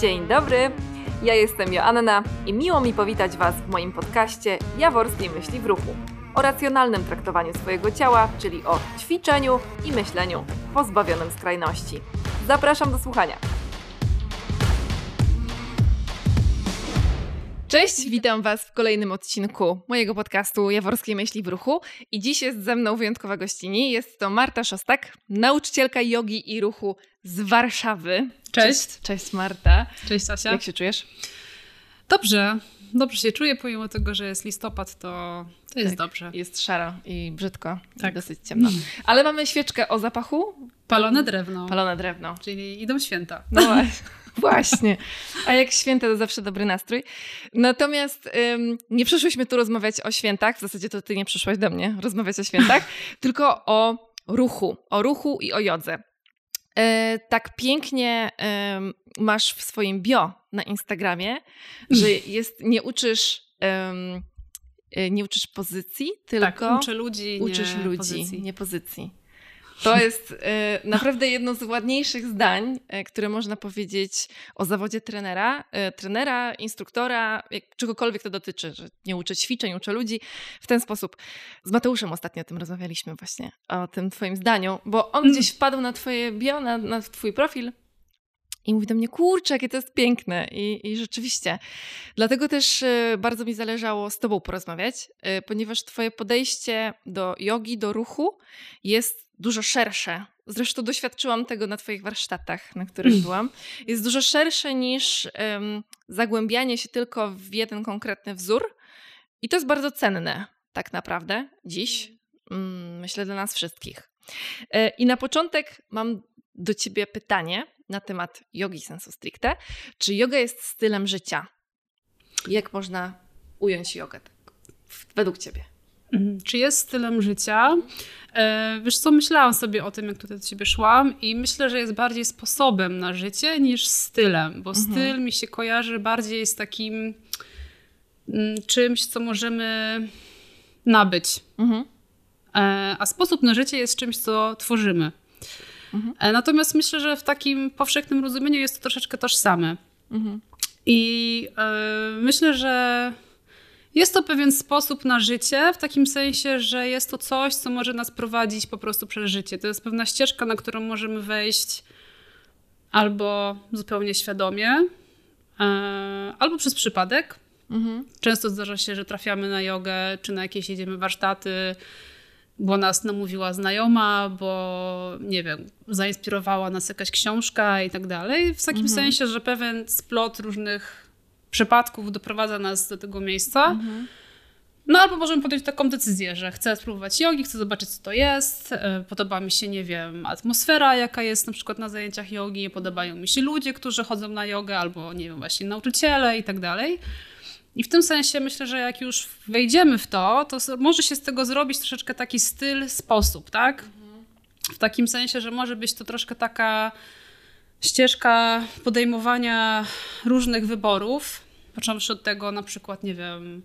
[0.00, 0.70] Dzień dobry,
[1.22, 5.96] ja jestem Joanna i miło mi powitać Was w moim podcaście Jaworskiej Myśli w Ruchu
[6.34, 10.44] o racjonalnym traktowaniu swojego ciała, czyli o ćwiczeniu i myśleniu
[10.74, 12.00] pozbawionym skrajności.
[12.46, 13.36] Zapraszam do słuchania.
[17.74, 21.80] Cześć, witam Was w kolejnym odcinku mojego podcastu Jaworskiej Myśli w Ruchu.
[22.12, 23.90] I dziś jest ze mną wyjątkowa gościni.
[23.90, 28.28] Jest to Marta Szostak, nauczycielka jogi i ruchu z Warszawy.
[28.52, 28.80] Cześć.
[28.80, 29.86] Cześć, Cześć Marta.
[30.08, 30.52] Cześć Asia.
[30.52, 31.06] Jak się czujesz?
[32.08, 32.58] Dobrze.
[32.92, 36.08] Dobrze się czuję, pomimo tego, że jest listopad, to, to jest Tak.
[36.08, 36.30] dobrze.
[36.34, 38.12] Jest szaro i brzydko, Tak.
[38.12, 38.70] i dosyć ciemno.
[39.04, 40.54] Ale mamy świeczkę o zapachu,
[40.88, 42.34] Palone drewno, palone drewno.
[42.40, 43.42] czyli idą święta.
[43.52, 44.06] No właśnie.
[44.38, 44.96] Właśnie.
[45.46, 47.02] A jak święta, to zawsze dobry nastrój.
[47.52, 51.70] Natomiast ym, nie przyszłyśmy tu rozmawiać o świętach, w zasadzie to ty nie przyszłaś do
[51.70, 52.88] mnie rozmawiać o świętach,
[53.20, 54.76] tylko o ruchu.
[54.90, 56.02] O ruchu i o jodze.
[56.78, 61.36] E, tak pięknie em, masz w swoim bio na Instagramie,
[61.90, 63.94] że jest, nie uczysz, e,
[65.10, 68.42] nie uczysz pozycji, tylko tak, uczę ludzi, uczysz nie ludzi, pozycji.
[68.42, 69.10] nie pozycji.
[69.84, 75.64] To jest e, naprawdę jedno z ładniejszych zdań, e, które można powiedzieć o zawodzie trenera,
[75.72, 80.20] e, trenera, instruktora, jak, czegokolwiek to dotyczy, że nie uczę ćwiczeń, uczę ludzi
[80.60, 81.16] w ten sposób.
[81.64, 85.32] Z Mateuszem ostatnio o tym rozmawialiśmy właśnie, o tym twoim zdaniu, bo on Mm.
[85.32, 87.72] gdzieś wpadł na twoje bio, na, na twój profil
[88.66, 90.48] i mówi do mnie, kurczę, jakie to jest piękne.
[90.50, 91.58] I, I rzeczywiście.
[92.16, 97.78] Dlatego też e, bardzo mi zależało z Tobą porozmawiać, e, ponieważ Twoje podejście do jogi,
[97.78, 98.38] do ruchu
[98.84, 100.26] jest dużo szersze.
[100.46, 103.50] Zresztą doświadczyłam tego na Twoich warsztatach, na których byłam.
[103.86, 108.74] Jest dużo szersze niż em, zagłębianie się tylko w jeden konkretny wzór.
[109.42, 112.12] I to jest bardzo cenne, tak naprawdę, dziś.
[112.50, 114.10] Mm, myślę dla nas wszystkich.
[114.70, 116.22] E, I na początek mam
[116.54, 119.56] do Ciebie pytanie na temat jogi sensu stricte.
[119.98, 121.46] Czy yoga jest stylem życia?
[122.48, 123.14] Jak można
[123.58, 124.52] ująć jogę tak,
[125.16, 125.64] według Ciebie?
[126.12, 126.40] Mhm.
[126.40, 127.76] Czy jest stylem życia?
[128.34, 131.78] E, wiesz co, myślałam sobie o tym, jak tutaj do ciebie szłam i myślę, że
[131.78, 134.86] jest bardziej sposobem na życie niż stylem, bo Mhm.
[134.92, 137.14] styl mi się kojarzy bardziej z takim
[138.28, 140.00] mm, czymś, co możemy
[140.86, 141.40] nabyć.
[141.58, 141.84] Mhm.
[142.54, 145.12] E, a sposób na życie jest czymś, co tworzymy.
[145.94, 146.32] Mhm.
[146.32, 149.76] Natomiast myślę, że w takim powszechnym rozumieniu jest to troszeczkę tożsame.
[150.10, 150.40] Mhm.
[150.86, 153.12] I e, myślę, że
[153.94, 157.92] jest to pewien sposób na życie, w takim sensie, że jest to coś, co może
[157.92, 159.58] nas prowadzić po prostu przez życie.
[159.58, 161.84] To jest pewna ścieżka, na którą możemy wejść
[162.92, 164.88] albo zupełnie świadomie,
[165.60, 165.64] e,
[166.38, 167.38] albo przez przypadek.
[167.70, 168.04] Mhm.
[168.20, 171.74] Często zdarza się, że trafiamy na jogę, czy na jakieś jedziemy warsztaty,
[172.58, 178.54] bo nas namówiła znajoma, bo nie wiem, zainspirowała nas jakaś książka i tak dalej.
[178.54, 178.94] W takim Mhm.
[178.94, 181.10] sensie, że pewien splot różnych
[181.50, 183.64] przypadków doprowadza nas do tego miejsca.
[183.70, 184.06] Mhm.
[184.86, 188.72] No albo możemy podjąć taką decyzję, że chcę spróbować jogi, chcę zobaczyć, co to jest.
[188.72, 192.70] e, Podoba mi się, nie wiem, atmosfera, jaka jest na przykład na zajęciach jogi.
[192.70, 196.60] Podobają mi się ludzie, którzy chodzą na jogę, albo nie wiem, właśnie nauczyciele i tak
[196.60, 196.98] dalej.
[197.76, 201.22] I w tym sensie myślę, że jak już wejdziemy w to, to może się z
[201.22, 203.84] tego zrobić troszeczkę taki styl, sposób, tak?
[204.72, 206.92] W takim sensie, że może być to troszkę taka
[207.80, 209.84] ścieżka podejmowania
[210.24, 211.40] różnych wyborów,
[211.74, 213.62] począwszy od tego na przykład, nie wiem,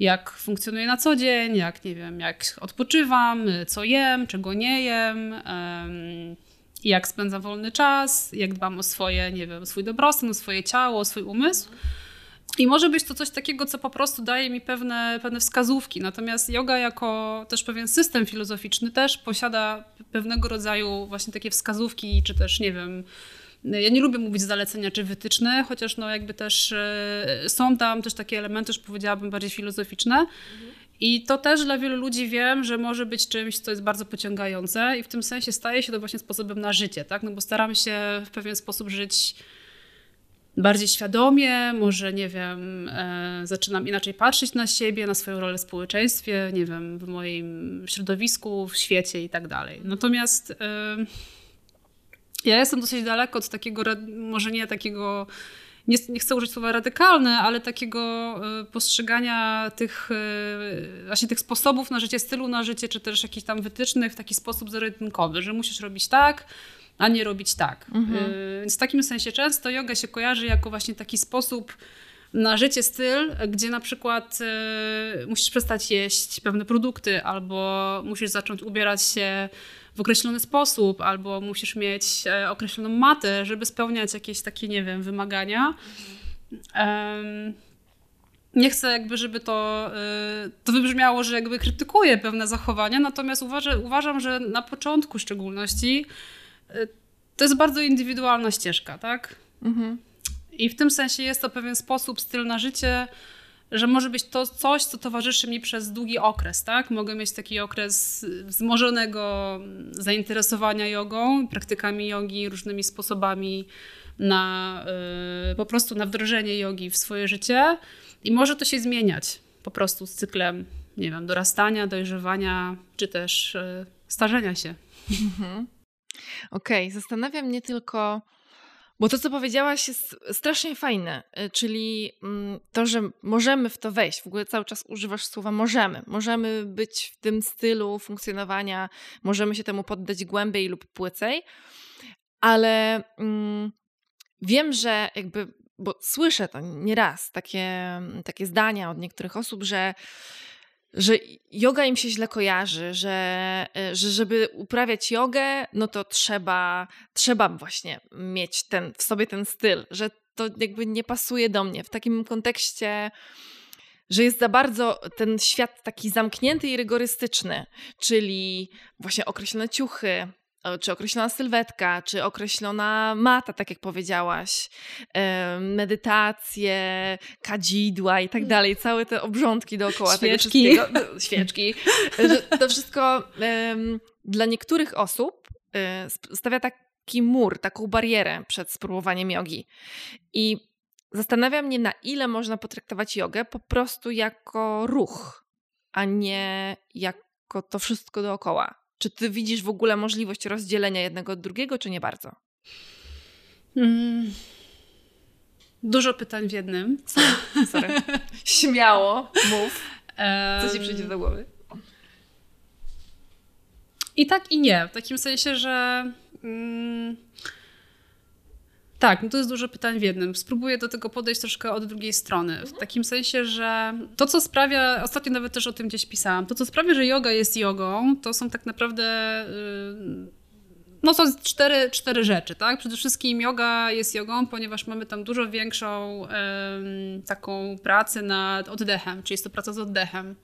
[0.00, 5.32] jak funkcjonuję na co dzień, jak nie wiem, jak odpoczywam, co jem, czego nie jem,
[5.32, 6.36] em,
[6.84, 11.00] jak spędzam wolny czas, jak dbam o swoje, nie wiem, swój dobrostan, o swoje ciało,
[11.00, 11.68] o swój umysł.
[12.58, 16.00] I może być to coś takiego, co po prostu daje mi pewne, pewne wskazówki.
[16.00, 22.34] Natomiast yoga jako też pewien system filozoficzny też posiada pewnego rodzaju właśnie takie wskazówki, czy
[22.34, 23.04] też nie wiem.
[23.64, 28.14] Ja nie lubię mówić zalecenia czy wytyczne, chociaż no jakby też e, są tam też
[28.14, 30.26] takie elementy, już powiedziałabym bardziej filozoficzne.
[31.00, 34.96] I to też dla wielu ludzi wiem, że może być czymś, co jest bardzo pociągające
[34.98, 37.22] i w tym sensie staje się to właśnie sposobem na życie, tak?
[37.22, 39.34] No bo staramy się w pewien sposób żyć
[40.56, 45.60] bardziej świadomie, może nie wiem, e, zaczynam inaczej patrzeć na siebie, na swoją rolę w
[45.60, 49.80] społeczeństwie, nie wiem, w moim środowisku, w świecie i tak dalej.
[49.84, 50.96] Natomiast e,
[52.44, 53.82] ja jestem dosyć daleko od takiego,
[54.16, 55.26] może nie takiego,
[55.88, 58.00] nie, nie chcę użyć słowa radykalne, ale takiego
[58.60, 63.46] e, postrzegania tych e, właśnie tych sposobów na życie, stylu na życie, czy też jakichś
[63.46, 66.46] tam wytycznych w taki sposób zero-jedynkowy, że musisz robić tak,
[66.98, 67.86] a nie robić tak.
[67.94, 68.30] Mhm.
[68.32, 71.76] Y, Więc w takim sensie często yoga się kojarzy jako właśnie taki sposób
[72.32, 74.38] na życie styl, gdzie na przykład
[75.22, 79.48] y, musisz przestać jeść pewne produkty, albo musisz zacząć ubierać się
[79.94, 85.02] w określony sposób, albo musisz mieć e, określoną matę, żeby spełniać jakieś takie, nie wiem,
[85.02, 85.74] wymagania.
[86.52, 87.54] Um,
[88.54, 89.90] nie chcę jakby, żeby to,
[90.46, 95.22] y, to wybrzmiało, że jakby krytykuję pewne zachowania, natomiast uważa, uważam, że na początku w
[95.22, 96.06] szczególności
[97.36, 99.36] to jest bardzo indywidualna ścieżka, tak?
[99.62, 99.98] Mhm.
[100.52, 103.06] I w tym sensie jest to pewien sposób, styl na życie,
[103.72, 106.90] że może być to coś, co towarzyszy mi przez długi okres, tak?
[106.90, 113.68] Mogę mieć taki okres wzmożonego zainteresowania jogą, praktykami jogi, różnymi sposobami
[114.18, 114.84] na
[115.52, 117.78] y, po prostu na wdrożenie jogi w swoje życie
[118.24, 120.64] i może to się zmieniać po prostu z cyklem,
[120.96, 124.74] nie wiem, dorastania, dojrzewania, czy też y, starzenia się.
[125.10, 125.66] Mhm.
[126.50, 127.00] Okej, okay.
[127.00, 128.22] zastanawiam mnie tylko,
[129.00, 133.92] bo to, co powiedziałaś, jest strasznie fajne, y, czyli mm, to, że możemy w to
[133.92, 134.22] wejść.
[134.22, 136.02] W ogóle cały czas używasz słowa możemy.
[136.06, 138.88] Możemy być w tym stylu funkcjonowania,
[139.22, 141.42] możemy się temu poddać głębiej lub płycej,
[142.40, 143.72] ale mm,
[144.42, 149.94] wiem, że jakby, bo słyszę to nieraz, takie, takie zdania od niektórych osób, że
[150.94, 151.14] że
[151.50, 153.16] yoga im się źle kojarzy, że,
[153.76, 159.44] e, że żeby uprawiać jogę, no to trzeba, trzeba właśnie mieć ten, w sobie ten
[159.44, 161.84] styl, że to jakby nie pasuje do mnie.
[161.84, 163.10] W takim kontekście,
[164.10, 167.66] że jest za bardzo ten świat taki zamknięty i rygorystyczny,
[168.00, 168.70] czyli
[169.00, 170.28] właśnie określone ciuchy,
[170.80, 174.70] czy określona sylwetka, czy określona mata, tak jak powiedziałaś,
[175.60, 176.78] medytacje,
[177.42, 178.48] kadzidła i tak mm.
[178.48, 180.64] dalej, całe te obrządki dookoła Świeczki.
[180.64, 181.20] tego wszystkiego.
[181.26, 181.74] Świeczki.
[182.60, 183.22] to wszystko
[184.24, 189.66] dla niektórych osób e, stawia taki mur, taką barierę przed spróbowaniem jogi.
[190.32, 190.56] I
[191.12, 195.44] zastanawia mnie, na ile można potraktować jogę po prostu jako ruch,
[195.92, 198.83] a nie jako to wszystko dookoła.
[199.04, 202.32] Czy ty widzisz w ogóle możliwość rozdzielenia jednego od drugiego, czy nie bardzo?
[203.76, 204.32] Mm.
[205.82, 206.98] Dużo pytań w jednym.
[207.06, 207.66] Sorry.
[207.66, 207.94] Sorry.
[208.44, 209.80] Śmiało, mów.
[210.62, 211.44] Co ci przyjdzie do głowy?
[214.16, 214.88] I tak i nie.
[214.90, 216.12] W takim sensie, że.
[216.44, 217.16] Mm,
[219.04, 220.34] tak, no to jest dużo pytań w jednym.
[220.34, 222.66] Spróbuję do tego podejść troszkę od drugiej strony.
[222.66, 226.54] W takim sensie, że to, co sprawia, ostatnio nawet też o tym gdzieś pisałam, to,
[226.54, 229.04] co sprawia, że yoga jest jogą, to są tak naprawdę.
[229.48, 230.32] Yy,
[231.02, 232.78] no to cztery, cztery rzeczy, tak?
[232.78, 239.22] Przede wszystkim yoga jest jogą, ponieważ mamy tam dużo większą yy, taką pracę nad oddechem,
[239.22, 240.34] czyli jest to praca z oddechem.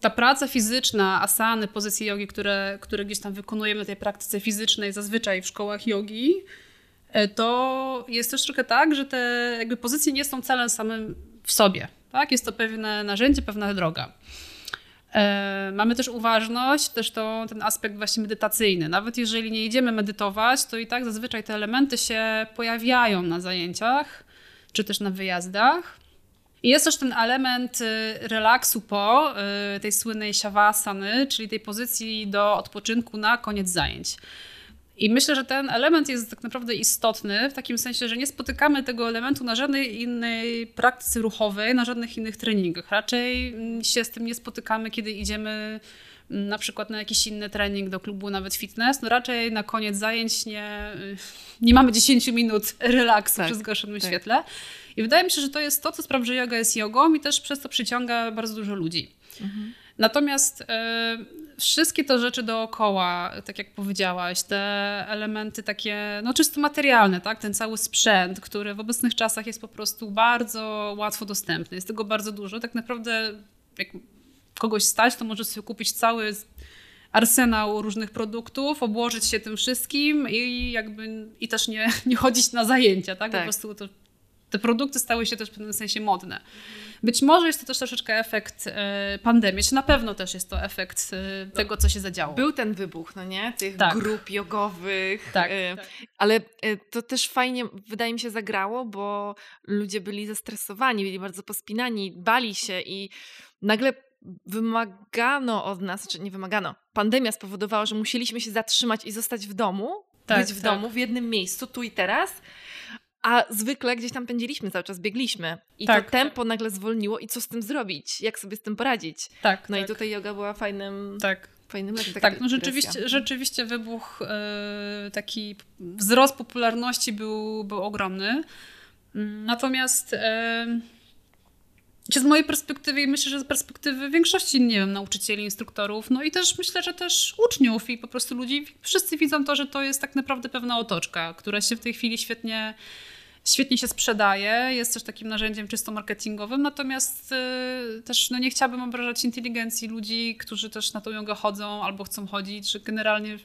[0.00, 4.92] Ta praca fizyczna, asany, pozycje jogi, które, które gdzieś tam wykonujemy w tej praktyce fizycznej,
[4.92, 6.34] zazwyczaj w szkołach jogi,
[7.34, 9.16] to jest też trochę tak, że te
[9.58, 11.88] jakby pozycje nie są celem samym w sobie.
[12.12, 12.32] Tak?
[12.32, 14.12] Jest to pewne narzędzie, pewna droga.
[15.14, 18.88] E, mamy też uważność, też to, ten aspekt właśnie medytacyjny.
[18.88, 24.24] Nawet jeżeli nie idziemy medytować, to i tak zazwyczaj te elementy się pojawiają na zajęciach,
[24.72, 25.98] czy też na wyjazdach.
[26.62, 29.34] I jest też ten element y, relaksu po
[29.76, 34.16] y, tej słynnej siawasany, czyli tej pozycji do odpoczynku na koniec zajęć.
[34.96, 38.82] I myślę, że ten element jest tak naprawdę istotny w takim sensie, że nie spotykamy
[38.82, 42.90] tego elementu na żadnej innej praktyce ruchowej, na żadnych innych treningach.
[42.90, 45.80] Raczej mm, się z tym nie spotykamy, kiedy idziemy
[46.30, 49.02] mm, na przykład na jakiś inny trening do klubu, nawet fitness.
[49.02, 50.90] No raczej na koniec zajęć nie,
[51.60, 54.10] nie mamy 10 minut relaksu tak, przy zgaszonym tak.
[54.10, 54.44] świetle.
[54.96, 57.20] I wydaje mi się, że to jest to, co sprawia, że yoga jest jogą i
[57.20, 59.10] też przez to przyciąga bardzo dużo ludzi.
[59.40, 59.74] Mhm.
[59.98, 60.64] Natomiast y,
[61.58, 64.56] wszystkie te rzeczy dookoła, tak jak powiedziałaś, te
[65.08, 67.38] elementy takie, no czysto materialne, tak?
[67.38, 71.74] Ten cały sprzęt, który w obecnych czasach jest po prostu bardzo łatwo dostępny.
[71.74, 72.60] Jest tego bardzo dużo.
[72.60, 73.32] Tak naprawdę,
[73.78, 73.88] jak
[74.58, 76.34] kogoś stać, to może sobie kupić cały
[77.12, 82.64] arsenał różnych produktów, obłożyć się tym wszystkim i jakby i też nie, nie chodzić na
[82.64, 83.32] zajęcia, tak?
[83.32, 83.40] tak.
[83.40, 83.88] Po prostu to,
[84.54, 86.40] te produkty stały się też w pewnym sensie modne.
[87.02, 90.62] Być może jest to też troszeczkę efekt e, pandemii, czy na pewno też jest to
[90.62, 92.34] efekt e, tego, co się zadziało.
[92.34, 93.52] Był ten wybuch, no nie?
[93.58, 93.98] Tych tak.
[93.98, 95.30] grup jogowych.
[95.32, 95.86] Tak, e, tak.
[96.18, 96.40] Ale
[96.90, 99.34] to też fajnie, wydaje mi się, zagrało, bo
[99.64, 103.10] ludzie byli zestresowani, byli bardzo pospinani, bali się i
[103.62, 103.94] nagle
[104.46, 109.54] wymagano od nas, czy nie wymagano, pandemia spowodowała, że musieliśmy się zatrzymać i zostać w
[109.54, 110.72] domu, tak, być w tak.
[110.72, 112.32] domu, w jednym miejscu, tu i teraz.
[113.24, 115.58] A zwykle gdzieś tam pędziliśmy, cały czas biegliśmy.
[115.78, 116.48] I tak, to tempo tak.
[116.48, 118.20] nagle zwolniło i co z tym zrobić?
[118.20, 119.28] Jak sobie z tym poradzić?
[119.42, 119.68] Tak.
[119.68, 119.84] No tak.
[119.84, 121.18] i tutaj yoga była fajnym...
[121.20, 121.48] Tak.
[121.68, 124.18] Fajnym lekiem, tak, no rzeczywiście, rzeczywiście wybuch,
[125.04, 128.44] yy, taki wzrost popularności był, był ogromny.
[129.44, 130.14] Natomiast
[132.12, 136.22] czy z mojej perspektywy i myślę, że z perspektywy większości, nie wiem, nauczycieli, instruktorów, no
[136.22, 139.82] i też myślę, że też uczniów i po prostu ludzi, wszyscy widzą to, że to
[139.82, 142.74] jest tak naprawdę pewna otoczka, która się w tej chwili świetnie
[143.44, 148.82] świetnie się sprzedaje, jest też takim narzędziem czysto marketingowym, natomiast y, też no, nie chciałabym
[148.82, 153.38] obrażać inteligencji ludzi, którzy też na tą jogę chodzą albo chcą chodzić, generalnie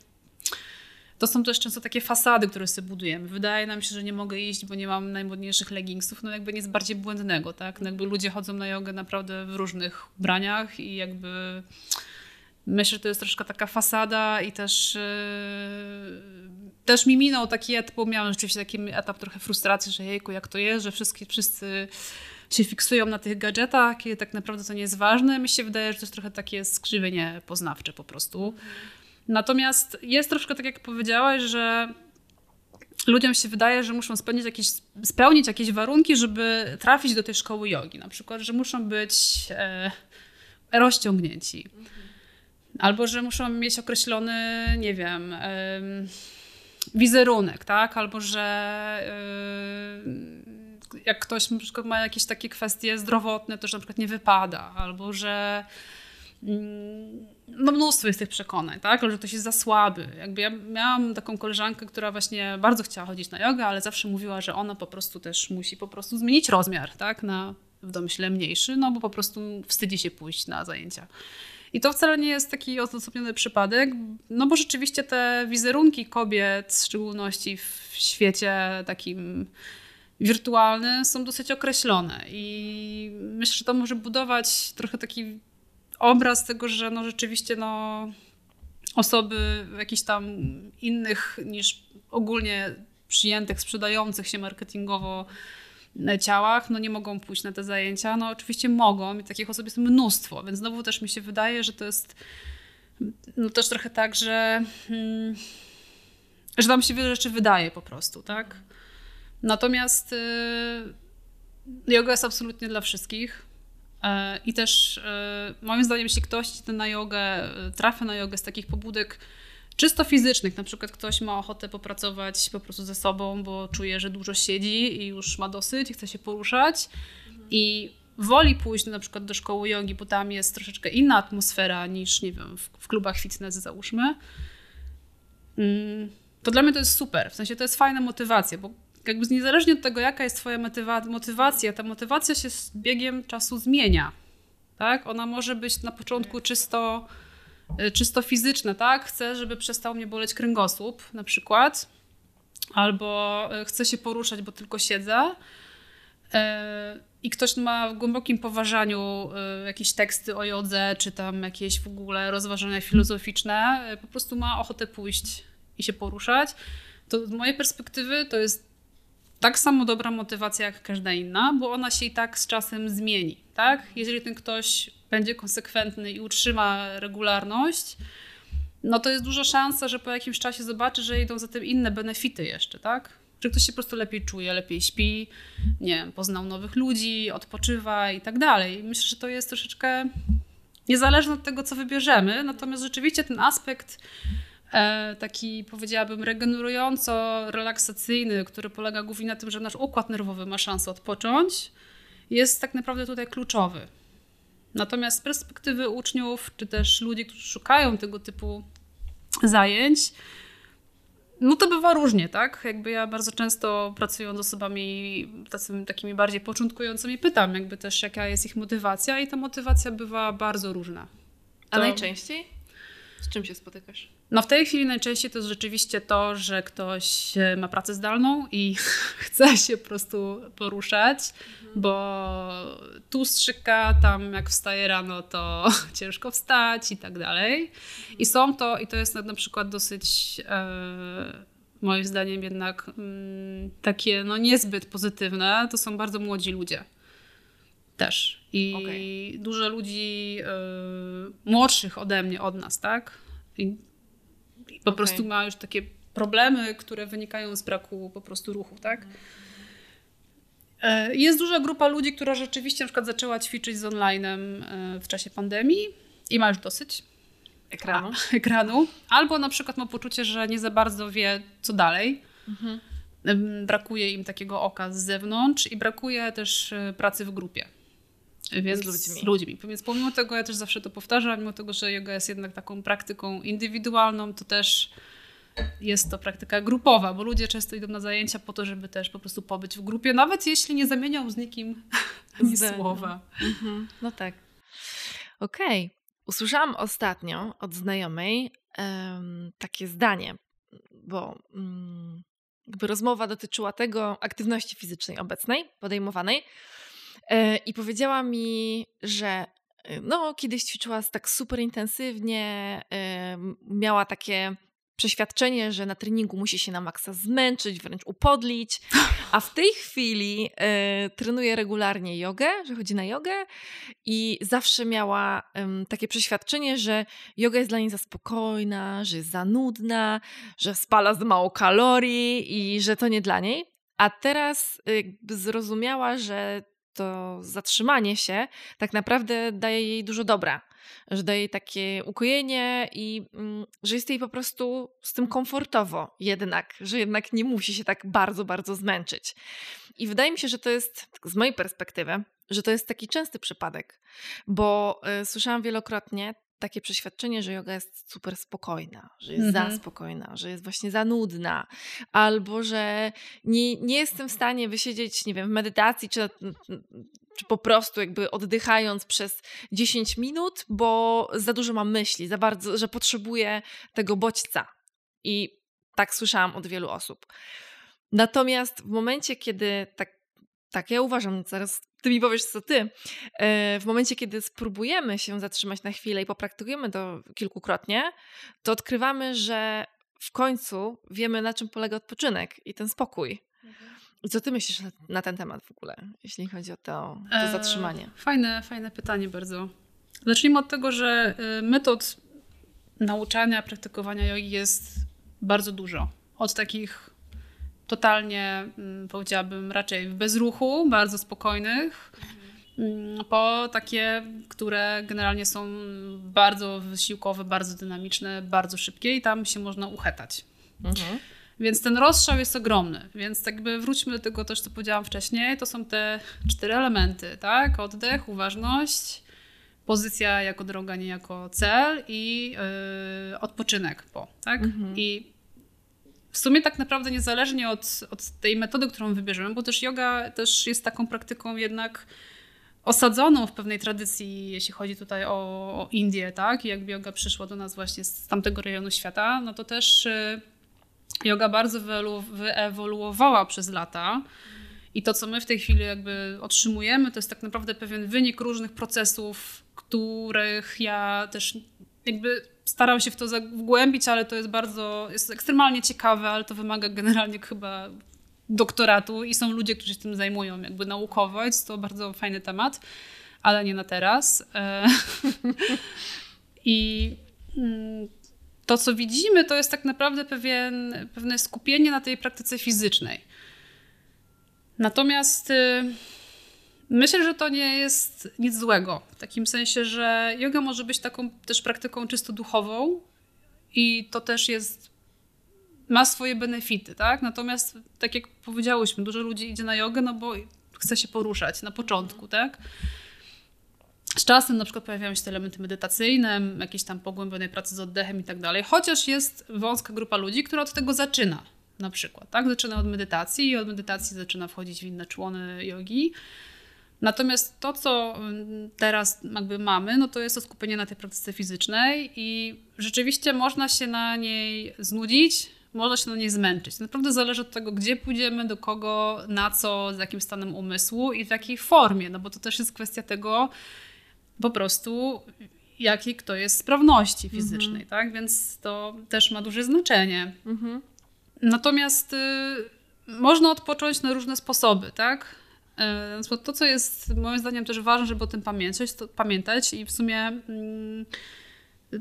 [1.20, 3.28] to są też często takie fasady, które sobie budujemy.
[3.28, 6.24] Wydaje nam się, że nie mogę iść, bo nie mam najmodniejszych legingsów.
[6.24, 7.82] No jakby nic bardziej błędnego, tak?
[7.82, 11.64] No jakby ludzie chodzą na jogę naprawdę w różnych ubraniach i jakby
[12.70, 15.02] myślę, że to jest troszkę taka fasada i też yy,
[16.86, 20.48] też mi minął taki etap, bo miałam rzeczywiście taki etap trochę frustracji, że jejku, jak
[20.48, 21.88] to jest, że wszyscy, wszyscy
[22.50, 25.40] się fiksują na tych gadżetach, kiedy tak naprawdę to nie jest ważne.
[25.40, 28.54] Mi się wydaje, że to jest trochę takie skrzywienie poznawcze po prostu.
[29.28, 31.94] Natomiast jest troszkę tak, jak powiedziałaś, że
[33.08, 34.68] ludziom się wydaje, że muszą spełnić jakieś,
[35.04, 38.00] spełnić jakieś warunki, żeby trafić do tej szkoły jogi.
[38.00, 39.92] Na przykład, że muszą być e,
[40.72, 41.70] rozciągnięci.
[42.80, 45.36] Albo, że muszą mieć określony, nie wiem,
[46.96, 47.98] wizerunek, tak?
[47.98, 48.44] Albo, że
[51.06, 54.72] jak ktoś na przykład ma jakieś takie kwestie zdrowotne, to że na przykład nie wypada.
[54.76, 55.64] Albo, że
[56.44, 59.12] Mm, no mnóstwo jest tych przekonań, tak?
[59.12, 60.08] że ktoś jest za słaby.
[60.18, 64.42] Jakby ja miałam taką koleżankę, która właśnie bardzo chciała chodzić na jogę, ale zawsze mówiła,
[64.42, 67.24] że ona po prostu też musi po prostu zmienić rozmiar, tak?
[67.24, 71.08] Na w domyśle mniejszy, no bo po prostu wstydzi się pójść na zajęcia.
[71.74, 73.90] I to wcale nie jest taki odosobniony przypadek,
[74.30, 78.54] no bo rzeczywiście te wizerunki kobiet, w szczególności w świecie
[78.86, 79.46] takim
[80.20, 82.26] wirtualnym, są dosyć określone.
[82.30, 85.40] I myślę, że to może budować trochę taki
[86.00, 88.08] obraz tego, że no rzeczywiście no,
[88.96, 90.26] osoby jakichś tam
[90.82, 92.76] innych niż ogólnie
[93.08, 95.26] przyjętych, sprzedających się marketingowo
[96.22, 98.18] ciałach, no nie mogą pójść na te zajęcia.
[98.18, 101.74] No oczywiście mogą i takich osób jest mnóstwo, więc znowu też mi się wydaje, że
[101.74, 102.16] to jest
[103.38, 105.36] no też trochę tak, że, hmm,
[106.58, 108.56] że tam się wiele rzeczy wydaje po prostu, tak?
[109.44, 110.94] Natomiast y,
[111.88, 113.50] yoga jest absolutnie dla wszystkich.
[114.04, 118.42] E, I też e, moim zdaniem, jeśli ktoś na jogę, e, trafia na jogę z
[118.42, 119.20] takich pobudek
[119.80, 124.10] czysto fizycznych, na przykład ktoś ma ochotę popracować po prostu ze sobą, bo czuje, że
[124.10, 126.90] dużo siedzi i już ma dosyć i chce się poruszać
[127.28, 127.48] mhm.
[127.52, 132.22] i woli pójść na przykład do szkoły jogi, bo tam jest troszeczkę inna atmosfera niż,
[132.22, 134.16] nie wiem, w, w klubach fitness załóżmy,
[135.58, 136.10] mm,
[136.44, 137.32] to dla mnie to jest super.
[137.32, 138.70] W sensie to jest fajna motywacja, bo
[139.08, 143.58] jakby niezależnie od tego, jaka jest twoja motywa motywacja, ta motywacja się z biegiem czasu
[143.58, 144.12] zmienia.
[144.78, 145.08] Tak?
[145.08, 147.08] Ona może być na początku czysto,
[147.94, 149.06] czysto fizyczna, tak?
[149.06, 151.90] Chcę, żeby przestał mnie boleć kręgosłup na przykład,
[152.74, 155.36] albo y, chcę się poruszać, bo tylko siedzę.
[156.26, 156.38] Y,
[157.24, 159.30] I ktoś ma w głębokim poważaniu
[159.66, 164.88] jakieś teksty o jodze, czy tam jakieś w ogóle rozważania filozoficzne, po prostu ma ochotę
[164.88, 165.44] pójść
[165.78, 166.50] i się poruszać.
[167.10, 168.69] To z mojej perspektywy to jest
[169.40, 173.38] tak samo dobra motywacja jak każda inna, bo ona się i tak z czasem zmieni.
[173.54, 173.84] Tak?
[173.96, 177.98] Jeżeli ten ktoś będzie konsekwentny i utrzyma regularność,
[178.84, 181.92] no to jest duża szansa, że po jakimś czasie zobaczy, że idą za tym inne
[181.92, 183.10] benefity jeszcze, tak?
[183.44, 185.28] Że ktoś się po prostu lepiej czuje, lepiej śpi,
[185.82, 188.84] nie wiem, poznał nowych ludzi, odpoczywa i tak dalej.
[188.84, 190.06] Myślę, że to jest troszeczkę
[190.90, 193.98] niezależne od tego, co wybierzemy, natomiast rzeczywiście ten aspekt
[195.20, 201.72] taki powiedziałabym regenerująco-relaksacyjny, który polega głównie na tym, że nasz układ nerwowy ma szansę odpocząć,
[202.30, 203.88] jest tak naprawdę tutaj kluczowy.
[204.74, 208.64] Natomiast z perspektywy uczniów, czy też ludzi, którzy szukają tego typu
[209.44, 210.00] zajęć,
[211.42, 212.62] no to bywa różnie, tak?
[212.64, 218.28] Jakby ja bardzo często pracując z osobami tacy, takimi bardziej początkującymi pytam jakby też jaka
[218.28, 221.08] jest ich motywacja i ta motywacja bywa bardzo różna.
[221.70, 221.72] To...
[221.72, 222.48] A najczęściej?
[223.22, 224.19] Z czym się spotykasz?
[224.32, 228.48] No w tej chwili najczęściej to jest rzeczywiście to, że ktoś e, ma pracę zdalną
[228.52, 228.76] i
[229.26, 231.82] chce się po prostu poruszać, mhm.
[231.82, 232.50] bo
[233.10, 235.68] tu strzyka, tam jak wstaje rano, to
[236.00, 237.72] ciężko wstać i tak dalej.
[238.20, 241.46] I są to, i to jest na, przykład dosyć e,
[241.82, 246.84] moim zdaniem jednak mm, takie no niezbyt pozytywne, to są bardzo młodzi ludzie.
[247.98, 248.40] Też.
[248.54, 249.44] I okay.
[249.44, 253.12] dużo ludzi y, młodszych ode mnie, od nas, tak?
[253.58, 253.78] I
[254.84, 254.98] po okay.
[254.98, 255.82] prostu ma już takie
[256.14, 259.06] problemy, które wynikają z braku po prostu ruchu, tak?
[260.82, 265.08] E, jest duża grupa ludzi, która rzeczywiście na przykład zaczęła ćwiczyć z online'em e, w
[265.08, 265.88] czasie pandemii
[266.30, 267.04] i ma już dosyć
[267.70, 268.12] ekranu.
[268.32, 268.88] A, ekranu.
[269.10, 272.22] Albo na przykład ma poczucie, że nie za bardzo wie, co dalej.
[272.48, 272.80] Mhm.
[273.66, 277.66] brakuje im takiego oka z zewnątrz i brakuje też e, pracy w grupie.
[278.52, 279.22] Więc z ludźmi.
[279.22, 279.60] Z ludźmi.
[279.64, 282.84] Więc pomimo tego, ja też zawsze to powtarzam, mimo tego, że yoga jest jednak taką
[282.84, 284.92] praktyką indywidualną, to też
[285.82, 289.20] jest to praktyka grupowa, bo ludzie często idą na zajęcia po to, żeby też po
[289.20, 291.84] prostu pobyć w grupie, nawet jeśli nie zamienią z nikim
[292.40, 293.20] ani słowa.
[293.42, 293.88] Mhm.
[294.02, 294.34] No tak.
[295.40, 295.86] Okej.
[295.86, 296.00] Okay.
[296.26, 300.36] Usłyszałam ostatnio od znajomej um, takie zdanie,
[301.08, 302.24] bo um,
[302.68, 306.44] jakby rozmowa dotyczyła tego aktywności fizycznej obecnej, podejmowanej.
[307.30, 309.46] E, I powiedziała mi, że
[309.84, 312.46] e, no, kiedyś ćwiczyła tak super intensywnie,
[312.94, 314.56] e, miała takie
[314.96, 318.82] przeświadczenie, że na treningu musi się na maksa zmęczyć, wręcz upodlić,
[319.32, 320.50] a w tej chwili
[321.16, 323.32] trenuje regularnie jogę, że chodzi na jogę
[324.06, 325.52] i zawsze miała
[325.90, 327.06] takie przeświadczenie, że
[327.38, 330.22] yoga jest dla niej za spokojna, że jest za nudna,
[330.58, 333.66] że spala za mało kalorii i że to nie dla niej.
[333.98, 334.82] A teraz
[335.30, 340.62] zrozumiała, że to zatrzymanie się tak naprawdę daje jej dużo dobra
[341.12, 346.16] że daje jej takie ukojenie i mm, że jest jej po prostu z tym komfortowo
[346.20, 349.36] jednak, że jednak nie musi się tak bardzo, bardzo zmęczyć.
[349.98, 353.40] I wydaje mi się, że to jest, z mojej perspektywy, że to jest taki częsty
[353.40, 354.00] przypadek,
[354.48, 359.78] bo y, słyszałam wielokrotnie takie przeświadczenie, że yoga jest super spokojna, że jest za mhm.
[359.78, 361.68] spokojna, że jest właśnie za nudna,
[362.12, 363.12] albo że
[363.44, 366.30] nie, nie jestem w stanie wysiedzieć, nie wiem, w medytacji, czy,
[367.38, 372.78] czy po prostu jakby oddychając przez 10 minut, bo za dużo mam myśli, za bardzo,
[372.78, 373.62] że potrzebuję
[373.94, 374.68] tego bodźca.
[375.24, 375.60] I
[375.96, 377.26] tak słyszałam od wielu osób.
[378.12, 380.10] Natomiast w momencie, kiedy tak,
[380.72, 382.90] tak ja uważam, zaraz ty mi powiesz, co ty.
[383.34, 388.12] E, w momencie, kiedy spróbujemy się zatrzymać na chwilę i popraktykujemy to kilkukrotnie,
[388.64, 389.86] to odkrywamy, że
[390.20, 393.40] w końcu wiemy, na czym polega odpoczynek i ten spokój.
[393.64, 393.92] Mhm.
[394.24, 397.52] I co ty myślisz na ten temat w ogóle, jeśli chodzi o to, to e,
[397.52, 398.10] zatrzymanie?
[398.16, 399.70] fajne, fajne pytanie bardzo.
[400.26, 402.18] Zacznijmy od tego, że y, metod
[403.00, 404.94] nauczania, praktykowania jogi jest
[405.42, 406.10] bardzo dużo.
[406.38, 407.10] Od takich
[407.90, 412.12] totalnie, mm, powiedziałabym, raczej w bezruchu, bardzo spokojnych,
[412.78, 415.68] mm, po takie, które generalnie są
[416.18, 420.46] bardzo wysiłkowe, bardzo dynamiczne, bardzo szybkie i tam się można uchetać.
[420.84, 421.20] Mhm.
[421.60, 423.10] Więc ten rozstrzał jest ogromny.
[423.16, 425.58] Więc jakby wróćmy do tego też, co powiedziałam wcześniej.
[425.58, 427.80] To są te cztery elementy, tak?
[427.80, 429.24] Oddech, uważność,
[429.86, 432.52] pozycja jako droga, nie jako cel i
[433.32, 434.64] yy, odpoczynek po, tak?
[434.64, 434.94] Mhm.
[434.98, 435.39] I
[436.32, 440.68] w sumie tak naprawdę niezależnie od, od tej metody, którą wybierzemy, bo też yoga też
[440.68, 442.06] jest taką praktyką jednak
[442.86, 446.66] osadzoną w pewnej tradycji, jeśli chodzi tutaj o, o Indię, tak?
[446.66, 450.42] I jakby yoga przyszła do nas właśnie z tamtego rejonu świata, no to też y,
[451.24, 451.80] yoga bardzo
[452.32, 454.22] wyewoluowała przez lata.
[454.94, 458.42] I to, co my w tej chwili jakby otrzymujemy, to jest tak naprawdę pewien wynik
[458.42, 461.58] różnych procesów, których ja też
[462.06, 466.56] jakby starał się w to zagłębić, ale to jest bardzo, jest ekstremalnie ciekawe, ale to
[466.56, 467.90] wymaga generalnie chyba
[468.50, 472.80] doktoratu i są ludzie, którzy się tym zajmują jakby naukowo, jest to bardzo fajny temat,
[473.42, 474.44] ale nie na teraz.
[474.56, 474.88] E,
[476.66, 477.16] I
[477.58, 478.08] mm,
[478.66, 483.22] to, co widzimy, to jest tak naprawdę pewien, pewne skupienie na tej praktyce fizycznej.
[484.80, 485.84] Natomiast y,
[486.90, 489.02] Myślę, że to nie jest nic złego.
[489.12, 493.02] W takim sensie, że yoga może być taką też praktyką czysto duchową
[493.76, 494.90] i to też jest
[495.90, 497.22] ma swoje benefity, tak?
[497.22, 500.34] Natomiast tak jak powiedziałyśmy, dużo ludzi idzie na jogę, no bo
[500.80, 502.58] chce się poruszać na początku, tak?
[504.18, 508.20] Z czasem na przykład pojawiają się te elementy medytacyjne, jakieś tam pogłębionej pracy z oddechem
[508.20, 511.44] i tak dalej, chociaż jest wąska grupa ludzi, która od tego zaczyna
[511.80, 512.50] na przykład, tak?
[512.50, 516.14] Zaczyna od medytacji i od medytacji zaczyna wchodzić w inne człony jogi.
[517.02, 521.34] Natomiast to, co mm, teraz jakby mamy, no to jest to skupienie na tej praktyce
[521.34, 526.80] fizycznej i rzeczywiście można się na niej znudzić, można się na niej zmęczyć.
[526.80, 531.26] Naprawdę zależy od tego, gdzie pójdziemy, do kogo, na co, z jakim stanem umysłu i
[531.26, 533.50] w jakiej formie, no bo to też jest kwestia tego
[534.42, 535.22] po prostu,
[535.80, 537.44] jakiej kto jest sprawności mhm.
[537.44, 537.88] fizycznej, mhm.
[537.88, 538.14] tak?
[538.14, 540.34] Więc to też ma duże znaczenie.
[540.46, 540.82] Mhm.
[541.42, 542.18] Natomiast y,
[543.08, 545.36] można odpocząć na różne sposoby, tak?
[546.44, 549.92] To, co jest moim zdaniem też ważne, żeby o tym pamiętać, to, pamiętać i w
[549.92, 550.18] sumie
[550.50, 551.06] mm,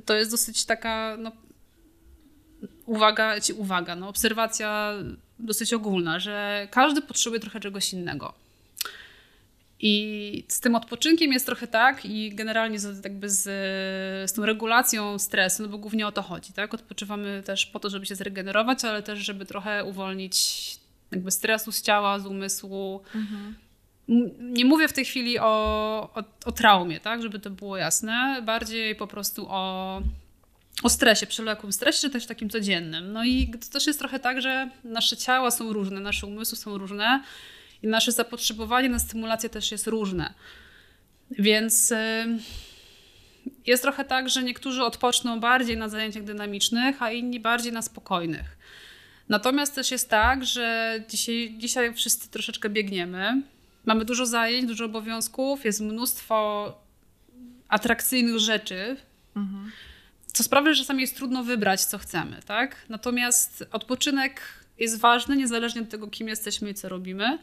[0.05, 1.33] to jest dosyć taka no,
[2.87, 4.93] uwaga, ci uwaga, no, obserwacja
[5.39, 8.35] dosyć ogólna, że każdy potrzebuje trochę czegoś innego.
[9.81, 13.43] I z tym odpoczynkiem jest trochę tak i generalnie z, jakby z,
[14.31, 16.75] z tą regulacją stresu, no bo głównie o to chodzi, tak?
[16.75, 20.77] Odpoczywamy też po to, żeby się zregenerować, ale też, żeby trochę uwolnić
[21.11, 23.03] jakby stresu z ciała, z umysłu.
[23.15, 23.55] Mhm.
[24.39, 25.45] Nie mówię w tej chwili o,
[26.15, 30.03] o, o traumie, tak, żeby to było jasne, bardziej po prostu o,
[30.83, 33.13] o stresie, przewlekłym stresie, czy też takim codziennym.
[33.13, 36.79] No i to też jest trochę tak, że nasze ciała są różne, nasze umysły są
[36.79, 37.23] różne
[37.83, 40.35] i nasze zapotrzebowanie na stymulację też jest różne.
[41.31, 41.93] Więc
[43.67, 48.59] jest trochę tak, że niektórzy odpoczną bardziej na zajęciach dynamicznych, a inni bardziej na spokojnych.
[49.29, 53.43] Natomiast też jest tak, że dzisiaj, dzisiaj wszyscy troszeczkę biegniemy.
[53.89, 56.75] Mamy dużo zajęć, dużo obowiązków, jest mnóstwo
[57.69, 58.97] atrakcyjnych rzeczy,
[59.37, 59.71] mhm.
[60.33, 62.41] co sprawia, że czasami jest trudno wybrać, co chcemy.
[62.47, 62.77] Tak?
[62.89, 64.41] Natomiast odpoczynek
[64.79, 67.39] jest ważny, niezależnie od tego, kim jesteśmy i co robimy.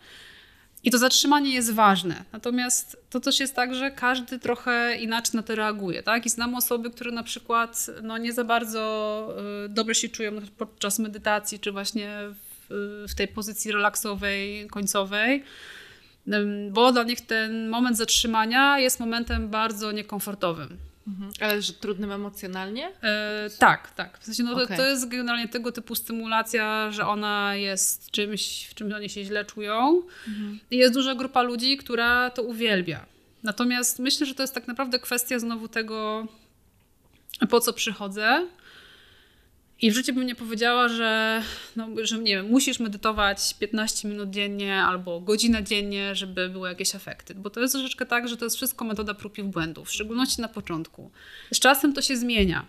[0.83, 2.23] I to zatrzymanie jest ważne.
[2.31, 6.03] Natomiast to też jest tak, że każdy trochę inaczej na to reaguje.
[6.03, 6.25] Tak?
[6.25, 9.29] I znam osoby, które na przykład no, nie za bardzo
[9.65, 12.09] y, dobrze się czują podczas medytacji, czy właśnie
[12.69, 15.43] w, w tej pozycji relaksowej, końcowej
[16.71, 20.77] bo dla nich ten moment zatrzymania jest momentem bardzo niekomfortowym.
[21.07, 21.31] Mhm.
[21.41, 22.91] Ale że trudnym emocjonalnie?
[23.01, 24.19] E, tak, tak.
[24.19, 24.67] W sensie, no, okay.
[24.67, 29.23] to, to jest generalnie tego typu stymulacja, że ona jest czymś, w czym oni się
[29.23, 30.01] źle czują.
[30.27, 30.59] Mhm.
[30.71, 33.05] I jest duża grupa ludzi, która to uwielbia.
[33.43, 36.27] Natomiast myślę, że to jest tak naprawdę kwestia znowu tego,
[37.49, 38.47] po co przychodzę.
[39.81, 41.41] I w życiu bym nie powiedziała, że,
[41.75, 46.95] no, że nie wiem, musisz medytować 15 minut dziennie albo godzinę dziennie, żeby były jakieś
[46.95, 47.35] efekty.
[47.35, 50.41] Bo to jest troszeczkę tak, że to jest wszystko metoda prób i błędów, w szczególności
[50.41, 51.11] na początku.
[51.53, 52.65] Z czasem to się zmienia.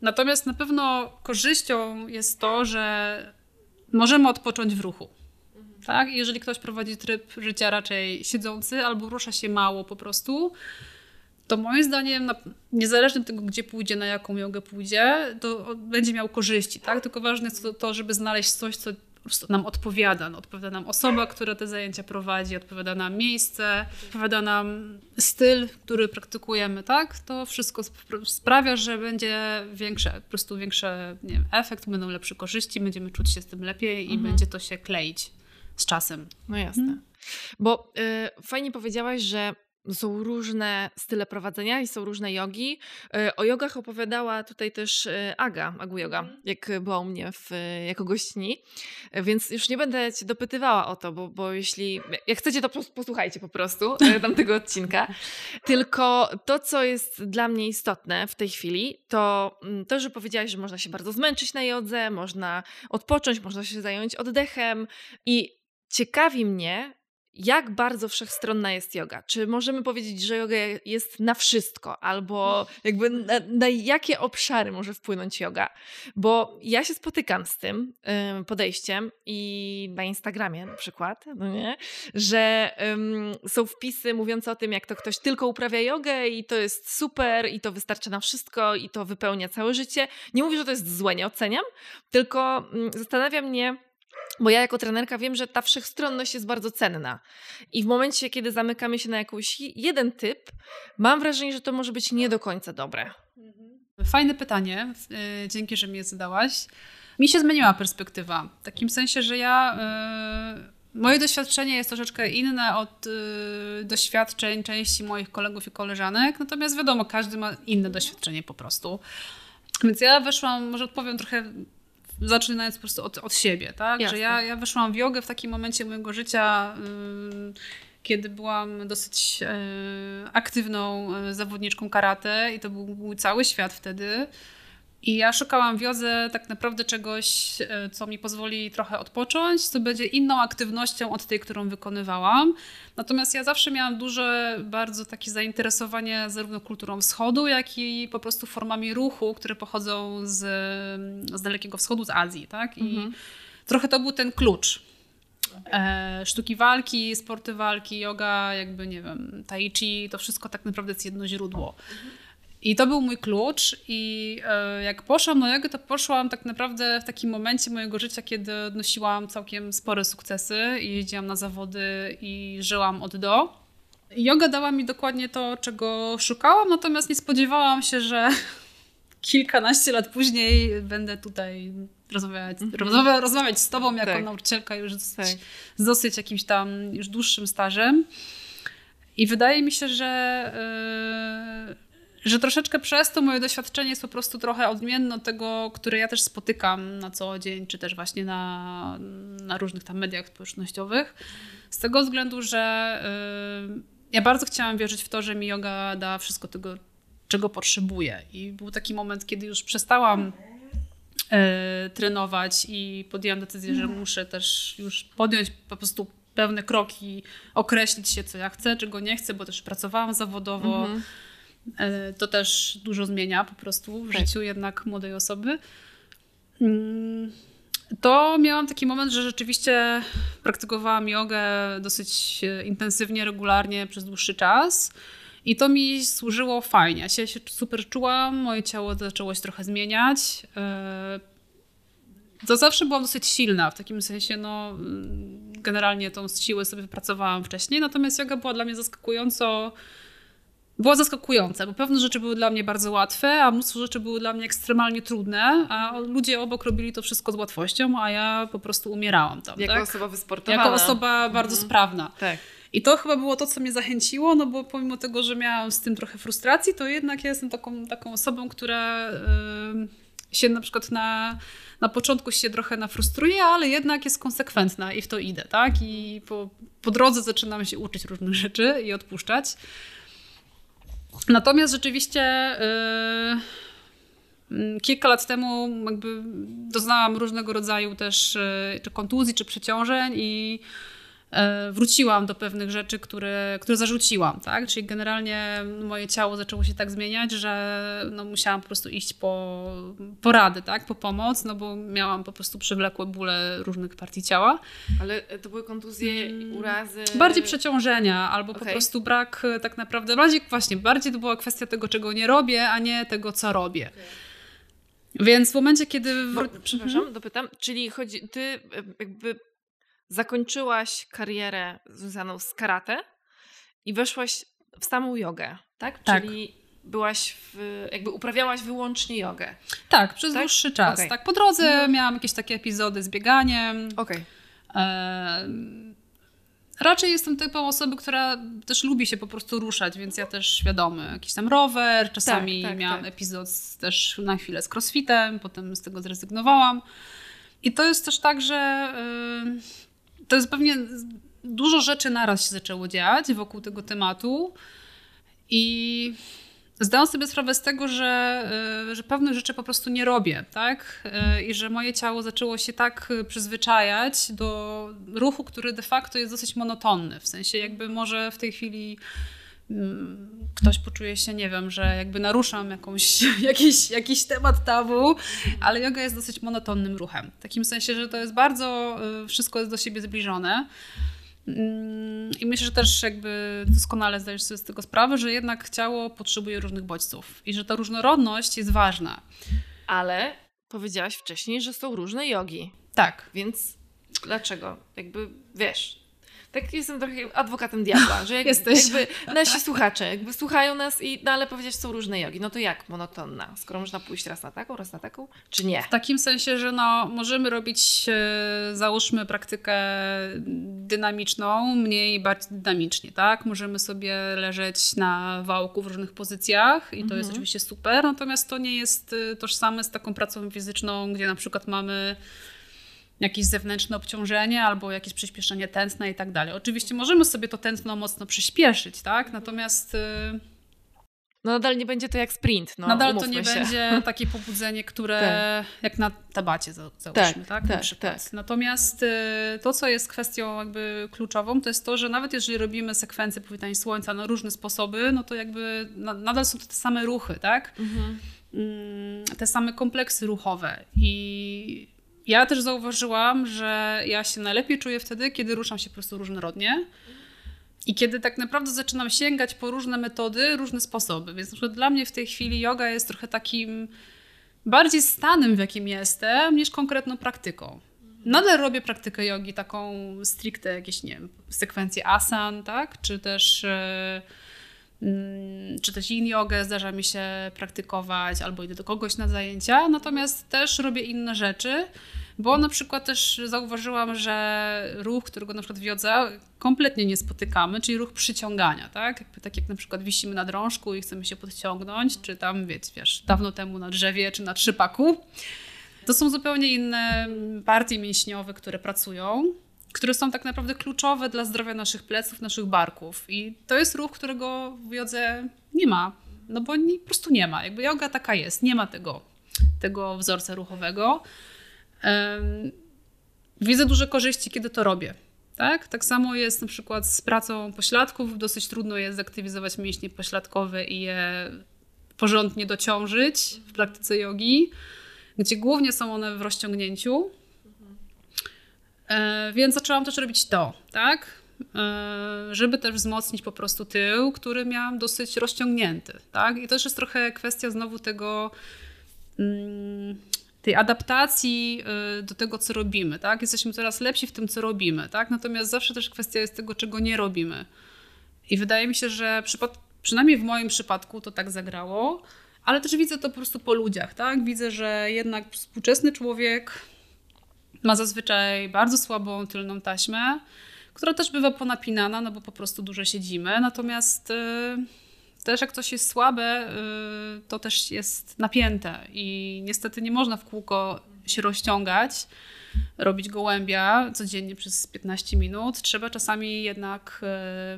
[0.00, 3.34] Natomiast na pewno korzyścią jest to, że
[3.92, 5.08] możemy odpocząć w ruchu.
[5.86, 6.08] Tak?
[6.08, 10.52] Jeżeli ktoś prowadzi tryb życia raczej siedzący albo rusza się mało po prostu,
[11.50, 12.30] to moim zdaniem,
[12.72, 17.02] niezależnie od tego, gdzie pójdzie, na jaką jogę pójdzie, to będzie miał korzyści, tak?
[17.02, 18.90] Tylko ważne jest to, to żeby znaleźć coś, co
[19.48, 20.30] nam odpowiada.
[20.30, 26.08] No, odpowiada nam osoba, która te zajęcia prowadzi, odpowiada nam miejsce, odpowiada nam styl, który
[26.08, 27.18] praktykujemy, tak?
[27.18, 27.82] To wszystko
[28.24, 30.86] sprawia, że będzie większe, po prostu większy
[31.22, 34.22] nie wiem, efekt, będą lepsze korzyści, będziemy czuć się z tym lepiej i mhm.
[34.22, 35.30] będzie to się kleić
[35.76, 36.26] z czasem.
[36.48, 36.82] No jasne.
[36.82, 37.02] Mhm.
[37.58, 37.92] Bo
[38.38, 39.54] y, fajnie powiedziałaś, że
[39.94, 42.78] są różne style prowadzenia i są różne jogi.
[43.14, 46.40] E, o jogach opowiadała tutaj też e, Aga, Agu Yoga, mhm.
[46.44, 47.50] jak była u mnie w,
[47.86, 48.62] jako gościni,
[49.12, 52.68] e, więc już nie będę cię dopytywała o to, bo, bo jeśli, jak chcecie, to
[52.94, 55.14] posłuchajcie po prostu tamtego odcinka.
[55.64, 60.50] Tylko to, co jest dla mnie istotne w tej chwili, to mm, to, że powiedziałaś,
[60.50, 64.86] że można się bardzo zmęczyć na jodze, można odpocząć, można się zająć oddechem
[65.26, 66.99] i ciekawi mnie,
[67.34, 69.22] jak bardzo wszechstronna jest yoga?
[69.22, 74.94] Czy możemy powiedzieć, że yoga jest na wszystko, albo jakby na, na, jakie obszary może
[74.94, 75.70] wpłynąć yoga?
[76.16, 77.92] Bo ja się spotykam z tym
[78.46, 81.76] podejściem i na Instagramie na przykład, no nie?
[82.14, 82.70] że
[83.48, 87.46] są wpisy mówiące o tym, jak to ktoś tylko uprawia jogę i to jest super
[87.46, 90.08] i to wystarcza na wszystko i to wypełnia całe życie.
[90.34, 91.64] Nie mówię, że to jest złe, nie oceniam,
[92.10, 93.76] tylko um, zastanawia mnie,
[94.40, 97.18] bo ja jako trenerka wiem, że ta wszechstronność jest bardzo cenna.
[97.72, 100.50] I w momencie, kiedy zamykamy się na jakiś jeden typ,
[100.98, 103.10] mam wrażenie, że to może być nie do końca dobre.
[104.04, 104.94] Fajne pytanie.
[105.44, 106.66] Y, dzięki, że mi je zadałaś.
[107.18, 108.48] Mi się zmieniła perspektywa.
[108.60, 109.78] W takim sensie, że ja.
[110.94, 116.76] Y, moje doświadczenie jest troszeczkę inne od y, doświadczeń części moich kolegów i koleżanek, natomiast
[116.76, 118.98] wiadomo, każdy ma inne doświadczenie po prostu.
[119.84, 121.52] Więc ja weszłam, może odpowiem trochę
[122.20, 124.00] zaczynając po prostu od, od siebie, tak?
[124.00, 124.16] Jasne.
[124.16, 126.74] Że ja, ja weszłam w jogę w takim momencie mojego życia,
[128.02, 129.56] kiedy byłam dosyć e,
[130.32, 134.26] aktywną e, zawodniczką karate i to był mój cały świat wtedy.
[135.02, 139.80] I ja szukałam w jodze tak naprawdę czegoś, e, co mi pozwoli trochę odpocząć, co
[139.80, 142.54] będzie inną aktywnością od tej, którą wykonywałam.
[142.96, 148.46] Natomiast ja zawsze miałam duże, bardzo takie zainteresowanie zarówno kulturą wschodu, jak i po prostu
[148.46, 150.38] formami ruchu, które pochodzą z,
[151.38, 152.46] z Dalekiego Wschodu, z Azji.
[152.46, 152.78] Tak?
[152.78, 153.12] I mhm.
[153.66, 154.82] trochę to był ten klucz.
[155.72, 160.92] E, sztuki walki, sporty walki, yoga, jakby nie wiem, tai chi, to wszystko tak naprawdę
[160.92, 161.74] jest jedno źródło.
[161.90, 162.19] Mhm.
[162.62, 163.76] I to był mój klucz.
[163.88, 168.22] I e, jak poszłam na jogę, to poszłam tak naprawdę w takim momencie mojego życia,
[168.22, 173.60] kiedy odnosiłam całkiem spore sukcesy i jeździłam na zawody i żyłam od do.
[174.16, 178.28] Yoga dała mi dokładnie to, czego szukałam, natomiast nie spodziewałam się, że
[179.20, 181.72] kilkanaście lat później będę tutaj
[182.12, 183.20] rozmawiać, mm -hmm.
[183.20, 184.24] rozmawiać, z tobą jako tak.
[184.24, 185.26] nauczycielka już z, tak.
[185.76, 188.04] z dosyć jakimś tam już dłuższym stażem.
[189.16, 190.52] I wydaje mi się, że...
[192.24, 196.08] Że troszeczkę przez to moje doświadczenie jest po prostu trochę odmienne od tego, które ja
[196.08, 198.98] też spotykam na co dzień, czy też właśnie na,
[199.42, 201.14] na różnych tam mediach społecznościowych.
[201.70, 203.02] Z tego względu, że
[203.68, 206.74] yy, ja bardzo chciałam wierzyć w to, że mi yoga da wszystko tego,
[207.28, 208.22] czego potrzebuję.
[208.32, 210.32] I był taki moment, kiedy już przestałam
[211.30, 211.38] yy,
[211.90, 217.22] trenować i podjęłam decyzję, że muszę też już podjąć po prostu pewne kroki,
[217.54, 220.78] określić się, co ja chcę, czego nie chcę, bo też pracowałam zawodowo.
[220.78, 221.02] Mhm
[222.18, 224.20] to też dużo zmienia po prostu w tak.
[224.20, 225.58] życiu jednak młodej osoby.
[226.60, 227.32] Mm,
[228.00, 230.02] to miałam taki moment, że rzeczywiście
[230.42, 231.40] praktykowałam jogę
[231.80, 234.92] dosyć e, intensywnie, regularnie przez dłuższy czas.
[235.44, 237.02] I to mi służyło fajnie.
[237.02, 240.46] Ja się, super czułam, moje ciało zaczęło się trochę zmieniać.
[240.56, 241.20] E,
[242.46, 247.44] to zawsze byłam dosyć silna, w takim sensie, no, mm, generalnie tą siłę sobie wypracowałam
[247.44, 249.72] wcześniej, natomiast yoga była dla mnie zaskakująco
[250.80, 254.32] była zaskakująca, bo pewne rzeczy były dla mnie bardzo łatwe, a mnóstwo rzeczy były dla
[254.32, 258.92] mnie ekstremalnie trudne, a ludzie obok robili to wszystko z łatwością, a ja po prostu
[258.92, 259.60] umierałam tam.
[259.60, 259.82] Jako tak?
[259.82, 260.62] osoba wysportowana.
[260.62, 261.68] Jako osoba bardzo mhm.
[261.68, 262.12] sprawna.
[262.18, 262.38] Tak.
[262.72, 265.80] I to chyba było to, co mnie zachęciło, no bo pomimo tego, że miałam z
[265.80, 269.18] tym trochę frustracji, to jednak ja jestem taką, taką osobą, która yy,
[270.32, 271.38] się na przykład na,
[271.80, 275.74] na początku się trochę nafrustruje, ale jednak jest konsekwentna i w to idę, tak?
[275.82, 276.50] I po,
[276.82, 279.56] po drodze zaczynam się uczyć różnych rzeczy i odpuszczać.
[281.28, 282.56] Natomiast rzeczywiście
[284.50, 286.22] yy, kilka lat temu jakby
[286.70, 288.34] doznałam różnego rodzaju też
[288.74, 290.60] yy, czy kontuzji, czy przeciążeń i
[291.72, 294.66] wróciłam do pewnych rzeczy, które, które zarzuciłam, tak?
[294.66, 299.64] Czyli generalnie moje ciało zaczęło się tak zmieniać, że no musiałam po prostu iść po
[300.20, 300.86] porady, tak?
[300.86, 304.58] Po pomoc, no bo miałam po prostu przewlekłe bóle różnych partii ciała.
[305.00, 307.04] Ale to były kontuzje, mm, urazy?
[307.14, 308.64] Bardziej przeciążenia, albo okay.
[308.64, 312.26] po prostu brak e, tak naprawdę, bardziej właśnie, bardziej to była kwestia tego, czego nie
[312.26, 313.90] robię, a nie tego, co robię.
[313.90, 315.26] Okay.
[315.26, 316.24] Więc w momencie, kiedy.
[316.34, 317.14] Bo, przepraszam, mhm.
[317.14, 317.48] dopytam.
[317.58, 318.60] Czyli chodzi, ty e,
[318.98, 319.49] jakby
[320.10, 322.98] zakończyłaś karierę związaną z karate
[323.84, 324.44] i weszłaś
[324.80, 325.98] w samą jogę, tak?
[325.98, 326.22] tak.
[326.22, 329.54] Czyli byłaś w, jakby uprawiałaś wyłącznie jogę.
[329.88, 330.42] Tak, przez tak?
[330.42, 330.94] dłuższy czas.
[330.94, 331.08] Okay.
[331.08, 331.92] Tak, po drodze mhm.
[331.92, 333.88] miałam jakieś takie epizody z bieganiem.
[333.96, 334.24] Okej.
[334.68, 334.82] Okay.
[334.82, 335.48] E,
[336.80, 341.10] raczej jestem typem osoby, która też lubi się po prostu ruszać, więc ja też świadomy,
[341.12, 343.08] jakiś tam rower, czasami tak, tak, miałam tak.
[343.08, 343.48] epizod
[343.80, 346.82] też na chwilę z crossfitem, potem z tego zrezygnowałam.
[347.62, 348.92] I to jest też tak, że
[350.30, 350.76] to jest pewnie
[351.44, 354.54] dużo rzeczy naraz się zaczęło dziać wokół tego tematu
[355.50, 356.14] i
[356.80, 358.42] zdałam sobie sprawę z tego, że,
[358.90, 361.02] e, że pewnych rzeczy po prostu nie robię, tak?
[361.04, 366.32] E, I że moje ciało zaczęło się tak przyzwyczajać do ruchu, który de facto jest
[366.32, 367.20] dosyć monotonny.
[367.20, 368.98] W sensie jakby może w tej chwili
[370.54, 375.16] ktoś poczuje się, nie wiem, że jakby naruszam jakąś, jakiś, jakiś temat tabu,
[375.60, 377.30] ale yoga jest dosyć monotonnym ruchem.
[377.38, 380.68] W takim sensie, że to jest bardzo, y, wszystko jest do siebie zbliżone.
[381.48, 386.10] Mm, I myślę, że też jakby doskonale zdajesz sobie z tego sprawę, że jednak ciało
[386.10, 389.20] potrzebuje różnych bodźców i że ta różnorodność jest ważna.
[389.86, 390.32] Ale
[390.68, 392.72] powiedziałaś wcześniej, że są różne jogi.
[392.94, 393.30] Tak.
[393.34, 393.74] Więc
[394.22, 394.76] dlaczego?
[394.96, 395.99] Jakby wiesz,
[396.52, 398.84] tak jestem trochę adwokatem diabła, że jak, Jesteś.
[398.84, 402.58] jakby nasi słuchacze jakby słuchają nas i no ale powiedzieć są różne jogi, no to
[402.58, 403.54] jak monotonna?
[403.56, 405.82] Skoro można pójść raz na taką, raz na taką, czy nie?
[405.82, 409.74] W takim sensie, że no możemy robić e, załóżmy praktykę
[410.86, 413.46] dynamiczną, mniej bardziej dynamicznie, tak?
[413.46, 417.18] Możemy sobie leżeć na wałku w różnych pozycjach i to mhm.
[417.18, 421.34] jest oczywiście super, natomiast to nie jest e, tożsame z taką pracą fizyczną, gdzie na
[421.34, 422.16] przykład mamy
[423.20, 426.54] jakieś zewnętrzne obciążenie albo jakieś przyspieszenie tętna i tak dalej.
[426.54, 429.32] Oczywiście możemy sobie to tętno mocno przyspieszyć, tak?
[429.32, 429.94] Natomiast...
[429.94, 430.40] Y,
[431.44, 432.78] no nadal nie będzie to jak sprint.
[432.78, 433.54] No, nadal to nie się.
[433.54, 435.82] będzie takie pobudzenie, które tak.
[435.82, 437.34] jak na tabacie załóżmy, tak?
[437.34, 438.24] tak, tak na przykład.
[438.24, 438.32] Tak.
[438.32, 439.06] Natomiast y,
[439.62, 443.74] to, co jest kwestią jakby kluczową, to jest to, że nawet jeżeli robimy sekwencję powitania
[443.74, 447.72] słońca na różne sposoby, no to jakby nadal są to te same ruchy, tak?
[447.78, 448.18] Mhm.
[448.54, 451.88] Mm, te same kompleksy ruchowe i
[452.30, 456.86] ja też zauważyłam, że ja się najlepiej czuję wtedy, kiedy ruszam się po prostu różnorodnie.
[457.86, 461.34] I kiedy tak naprawdę zaczynam sięgać po różne metody, różne sposoby.
[461.34, 463.88] Więc dla mnie w tej chwili yoga jest trochę takim
[464.66, 467.80] bardziej stanem, w jakim jestem, niż konkretną praktyką.
[468.24, 473.00] Nadal robię praktykę jogi, taką stricte jakieś, nie wiem, sekwencję asan, tak?
[473.00, 473.66] Czy też,
[475.00, 477.20] yy, czy też yin jogę zdarza mi się
[477.54, 479.88] praktykować, albo idę do kogoś na zajęcia.
[479.88, 481.86] Natomiast też robię inne rzeczy
[482.40, 486.12] Bo na przykład też zauważyłam, że ruch, którego na przykład w jodze
[486.58, 489.20] kompletnie nie spotykamy, czyli ruch przyciągania, tak?
[489.20, 492.80] Jakby, tak jak na przykład wisimy na drążku i chcemy się podciągnąć, czy tam, wiesz,
[492.96, 495.20] wiesz, dawno temu na drzewie, czy na trzypaku.
[496.06, 497.28] To są zupełnie inne
[497.64, 499.44] partie mięśniowe, które pracują
[499.92, 503.24] które są tak naprawdę kluczowe dla zdrowia naszych pleców, naszych barków.
[503.28, 506.12] I to jest ruch, którego w jodze nie ma,
[506.48, 507.64] no bo nie, po prostu nie ma.
[507.64, 509.20] Jakby yoga taka jest, nie ma tego,
[509.80, 511.22] tego wzorca ruchowego.
[513.60, 515.14] Widzę duże korzyści, kiedy to robię.
[515.56, 515.88] Tak?
[515.88, 518.38] tak samo jest na przykład z pracą pośladków.
[518.38, 521.50] Dosyć trudno jest zaktywizować mięśnie pośladkowe i je
[522.16, 524.70] porządnie dociążyć w praktyce jogi,
[525.38, 527.30] gdzie głównie są one w rozciągnięciu.
[529.08, 531.26] E, więc zaczęłam też robić to, tak?
[531.74, 536.56] E, żeby też wzmocnić po prostu tył, który miałam dosyć rozciągnięty, tak?
[536.56, 538.50] I to też jest trochę kwestia znowu tego
[539.38, 540.16] mm,
[540.62, 541.82] tej adaptacji
[542.18, 543.40] e, do tego, co robimy, tak?
[543.40, 545.30] Jesteśmy coraz lepsi w tym, co robimy, tak?
[545.30, 547.64] Natomiast zawsze też kwestia jest tego, czego nie robimy.
[548.50, 549.42] I wydaje mi się, że
[550.02, 552.22] przynajmniej w moim przypadku to tak zagrało,
[552.64, 554.44] ale też widzę to po prostu po ludziach, tak?
[554.44, 556.72] Widzę, że jednak współczesny człowiek
[557.82, 560.40] ma zazwyczaj bardzo słabą tylną taśmę,
[560.94, 563.60] która też bywa ponapinana, no bo po prostu dużo siedzimy.
[563.60, 564.34] Natomiast y,
[565.44, 566.68] też jak coś jest słabe,
[567.38, 572.26] y, to też jest napięte i niestety nie można w kółko się rozciągać,
[572.98, 575.82] robić gołębia codziennie przez 15 minut.
[575.82, 577.20] Trzeba czasami jednak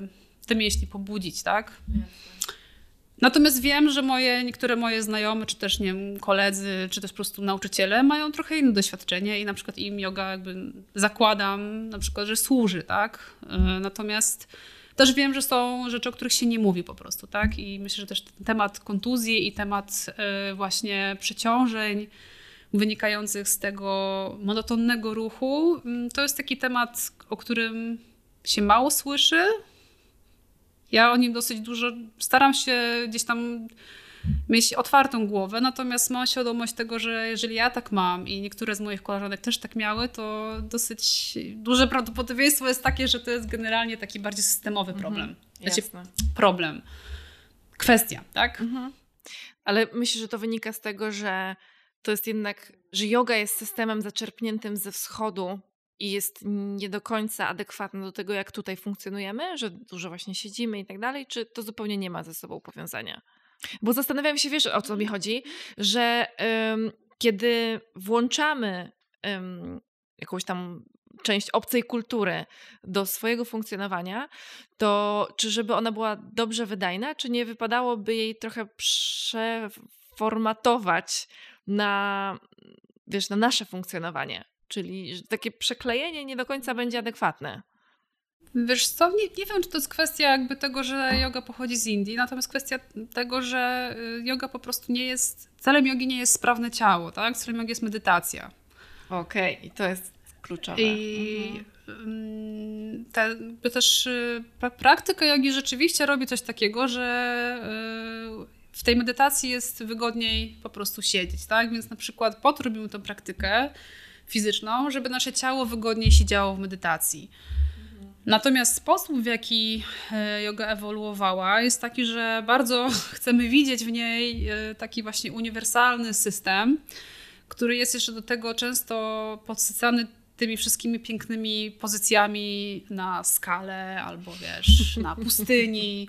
[0.04, 1.72] y, te mięśnie pobudzić, tak?
[3.22, 7.16] Natomiast wiem, że moje, niektóre moje znajome, czy też nie wiem, koledzy, czy też po
[7.16, 12.26] prostu nauczyciele mają trochę inne doświadczenie i na przykład im yoga jakby zakładam na przykład,
[12.26, 13.18] że służy, tak?
[13.50, 14.48] E, natomiast
[14.96, 17.58] też wiem, że są rzeczy, o których się nie mówi po prostu, tak?
[17.58, 22.06] I myślę, że też temat kontuzji i temat e, właśnie przeciążeń
[22.74, 27.98] wynikających z tego monotonnego ruchu, mm, to jest taki temat, o którym
[28.44, 29.46] się mało słyszy,
[30.92, 31.86] ja o nim dosyć dużo
[32.18, 33.68] staram się gdzieś tam
[34.48, 38.80] mieć otwartą głowę, natomiast mam świadomość tego, że jeżeli ja tak mam i niektóre z
[38.80, 43.96] moich koleżanek też tak miały, to dosyć duże prawdopodobieństwo jest takie, że to jest generalnie
[43.96, 45.36] taki bardziej systemowy mhm, problem.
[45.60, 45.90] Mhm, znaczy,
[46.34, 46.82] problem.
[47.76, 48.60] Kwestia, tak?
[48.60, 48.92] Mhm.
[49.64, 51.56] Ale myślę, że to wynika z tego, że
[52.02, 55.60] to jest jednak, że yoga jest systemem zaczerpniętym ze wschodu,
[56.02, 60.78] i jest nie do końca adekwatne do tego, jak tutaj funkcjonujemy, że dużo właśnie siedzimy
[60.78, 63.22] i tak dalej, czy to zupełnie nie ma ze sobą powiązania?
[63.82, 65.42] Bo zastanawiam się, wiesz, o co mi chodzi,
[65.78, 66.26] że
[67.18, 68.92] kiedy włączamy
[70.18, 70.84] jakąś tam
[71.22, 72.44] część obcej kultury
[72.84, 74.28] do swojego funkcjonowania,
[74.76, 81.28] to czy żeby ona była dobrze wydajna, czy nie wypadałoby jej trochę przeformatować
[81.66, 82.38] na,
[83.06, 84.44] wiesz, na nasze funkcjonowanie?
[84.68, 87.62] Czyli takie przeklejenie nie do końca będzie adekwatne.
[88.54, 91.86] Wiesz co, nie, nie wiem, czy to jest kwestia jakby tego, że yoga pochodzi z
[91.86, 92.78] Indii, natomiast kwestia
[93.14, 97.36] tego, że y, yoga po prostu nie jest, celem jogi nie jest sprawne ciało, tak?
[97.36, 98.50] Celem jogi jest medytacja.
[99.10, 99.66] Okej, okay.
[99.66, 100.82] i to jest kluczowe.
[100.82, 103.04] I mhm.
[103.12, 103.36] te,
[103.70, 104.44] też y,
[104.78, 107.58] praktyka jogi rzeczywiście robi coś takiego, że
[108.42, 111.70] y, w tej medytacji jest wygodniej po prostu siedzieć, tak?
[111.70, 113.70] Więc na przykład po to robimy tę praktykę,
[114.26, 117.30] fizyczną, żeby nasze ciało wygodniej siedziało w medytacji.
[118.26, 119.82] Natomiast sposób, w jaki
[120.12, 126.14] e, yoga ewoluowała, jest taki, że bardzo chcemy widzieć w niej e, taki właśnie uniwersalny
[126.14, 126.78] system,
[127.48, 130.06] który jest jeszcze do tego często podsycany
[130.42, 136.08] tymi wszystkimi pięknymi pozycjami na skale albo wiesz, na pustyni,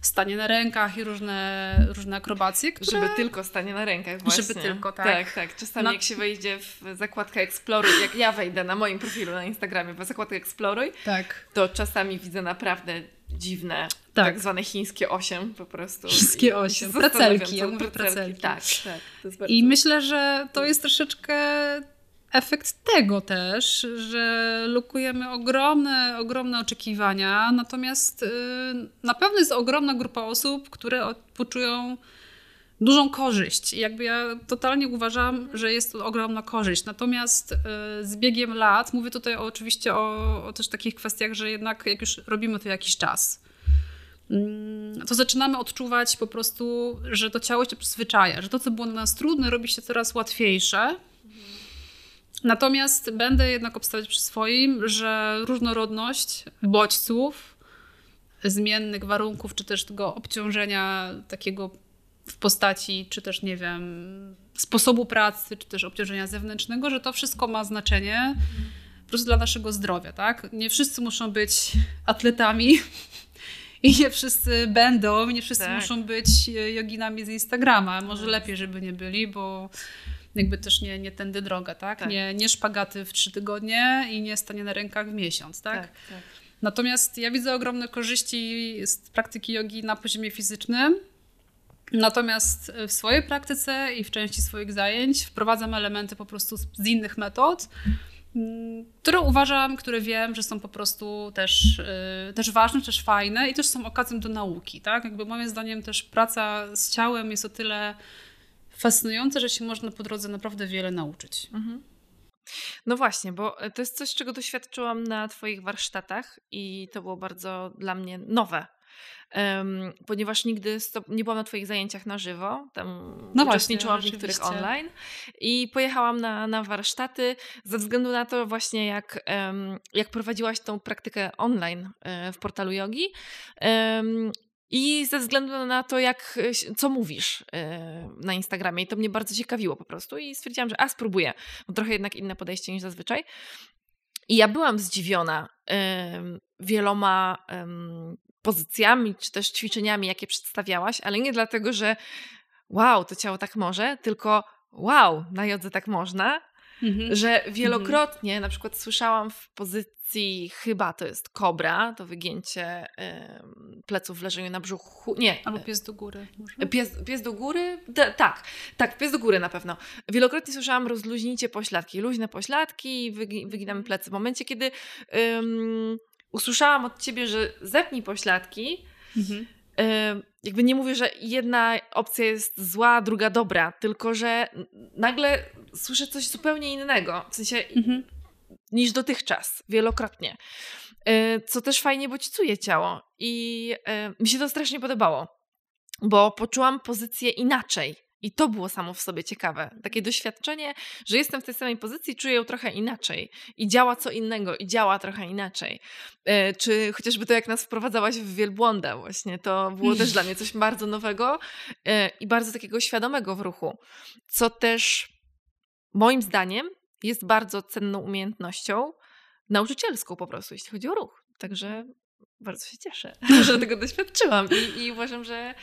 [0.00, 2.72] stanie na rękach i różne, różne akrobacje.
[2.72, 3.00] Które...
[3.00, 4.42] Żeby tylko stanie na rękach właśnie.
[4.42, 5.06] Żeby tylko, tak.
[5.06, 5.56] Tak, tak.
[5.56, 5.92] Czasami na...
[5.92, 10.04] jak się wejdzie w zakładkę Exploruj, jak ja wejdę na moim profilu na Instagramie w
[10.04, 11.46] zakładkę Exploruj, tak.
[11.54, 16.08] to czasami widzę naprawdę dziwne, tak, tak zwane chińskie osiem po prostu.
[16.08, 18.40] Chińskie osiem, pracelki, mówię pracelki.
[18.40, 18.62] Tak,
[19.38, 19.50] tak.
[19.50, 21.36] I myślę, że to jest troszeczkę
[22.32, 28.28] efekt tego też, że lukujemy ogromne, ogromne oczekiwania, natomiast y,
[29.02, 31.96] na pewno jest ogromna grupa osób, które poczują
[32.80, 33.72] dużą korzyść.
[33.72, 36.84] I jakby ja totalnie uważam, że jest to ogromna korzyść.
[36.84, 37.56] Natomiast y,
[38.02, 42.20] z biegiem lat, mówię tutaj oczywiście o, o też takich kwestiach, że jednak jak już
[42.26, 43.40] robimy to jakiś czas,
[44.30, 48.86] mm, to zaczynamy odczuwać po prostu, że to ciało się przyzwyczaja, że to, co było
[48.86, 50.96] dla nas trudne, robi się coraz łatwiejsze
[52.46, 57.56] Natomiast będę jednak obstawiać przy swoim, że różnorodność bodźców,
[58.44, 61.70] zmiennych warunków, czy też tego obciążenia takiego
[62.26, 67.48] w postaci, czy też nie wiem, sposobu pracy, czy też obciążenia zewnętrznego, że to wszystko
[67.48, 68.34] ma znaczenie
[69.04, 70.48] po prostu dla naszego zdrowia, tak?
[70.52, 71.72] Nie wszyscy muszą być
[72.06, 72.78] atletami
[73.82, 75.80] i nie wszyscy będą, nie wszyscy tak.
[75.80, 76.26] muszą być
[76.74, 78.00] joginami z Instagrama.
[78.00, 78.30] Może tak.
[78.30, 79.70] lepiej, żeby nie byli, bo
[80.36, 81.98] jakby też nie, nie tędy droga, tak?
[81.98, 82.08] tak?
[82.08, 85.80] Nie, nie szpagaty w trzy tygodnie i nie stanie na rękach w miesiąc, tak?
[85.80, 86.18] tak, tak.
[86.62, 90.96] Natomiast ja widzę ogromne korzyści z praktyki jogi na poziomie fizycznym.
[91.92, 97.18] Natomiast w swojej praktyce i w części swoich zajęć wprowadzam elementy po prostu z innych
[97.18, 97.68] metod,
[99.02, 101.78] które uważam, które wiem, że są po prostu też,
[102.26, 104.80] yy, też ważne, też fajne i też są okazją do nauki.
[104.80, 105.04] Tak?
[105.04, 107.94] Jakby moim zdaniem też praca z ciałem jest o tyle
[108.78, 111.50] fascynująca, że się można po drodze naprawdę wiele nauczyć.
[111.54, 111.82] Mhm.
[112.86, 117.72] No właśnie, bo to jest coś, czego doświadczyłam na Twoich warsztatach i to było bardzo
[117.78, 118.66] dla mnie nowe
[119.34, 124.22] um, ponieważ nigdy nie byłam na Twoich zajęciach na żywo, tam no uczestniczyłam właśnie, w
[124.22, 124.88] niektórych online
[125.40, 130.80] i pojechałam na, na warsztaty ze względu na to właśnie jak, um, jak prowadziłaś tą
[130.80, 133.12] praktykę online um, w portalu jogi.
[134.70, 136.38] I ze względu na to, jak,
[136.76, 137.44] co mówisz
[138.20, 138.82] na Instagramie.
[138.82, 140.18] I to mnie bardzo ciekawiło po prostu.
[140.18, 141.34] I stwierdziłam, że a spróbuję.
[141.68, 143.24] Bo trochę jednak inne podejście niż zazwyczaj.
[144.28, 145.48] I ja byłam zdziwiona
[146.60, 147.46] wieloma
[148.42, 151.96] pozycjami czy też ćwiczeniami, jakie przedstawiałaś, ale nie dlatego, że
[152.68, 156.40] wow, to ciało tak może, tylko wow, na jodze tak można,
[156.82, 157.16] mhm.
[157.16, 158.42] że wielokrotnie mhm.
[158.42, 159.96] na przykład słyszałam w pozycji
[160.54, 165.36] chyba to jest kobra, to wygięcie y, pleców w leżeniu na brzuchu, nie.
[165.44, 166.26] Albo pies do góry.
[166.70, 167.78] Pies, pies do góry?
[167.88, 168.42] D tak,
[168.76, 169.76] tak, pies do góry na pewno.
[170.08, 174.10] Wielokrotnie słyszałam rozluźnijcie pośladki, luźne pośladki, wygi wyginamy plecy.
[174.10, 174.70] W momencie, kiedy
[176.30, 178.84] usłyszałam od ciebie, że zepnij pośladki,
[179.16, 179.46] mhm.
[180.42, 184.48] Jakby nie mówię, że jedna opcja jest zła, druga dobra, tylko że
[184.96, 188.06] nagle słyszę coś zupełnie innego, w sensie mhm.
[188.72, 190.36] niż dotychczas, wielokrotnie.
[191.46, 193.74] Co też fajnie bodźcuje ciało i
[194.20, 195.28] mi się to strasznie podobało,
[196.02, 199.70] bo poczułam pozycję inaczej i to było samo w sobie ciekawe.
[199.82, 200.74] Takie doświadczenie,
[201.06, 204.66] że jestem w tej samej pozycji, czuję ją trochę inaczej i działa co innego i
[204.66, 205.80] działa trochę inaczej.
[206.24, 210.34] E, czy chociażby to, jak nas wprowadzałaś w wielbłąda właśnie, to było też dla mnie
[210.34, 211.38] coś bardzo nowego
[211.84, 213.78] e, i bardzo takiego świadomego w ruchu,
[214.28, 215.12] co też
[215.92, 216.70] moim zdaniem
[217.02, 218.92] jest bardzo cenną umiejętnością
[219.50, 221.24] nauczycielską po prostu, jeśli chodzi o ruch.
[221.38, 221.84] Także
[222.40, 223.12] bardzo się cieszę,
[223.46, 225.54] że tego doświadczyłam i, i uważam, że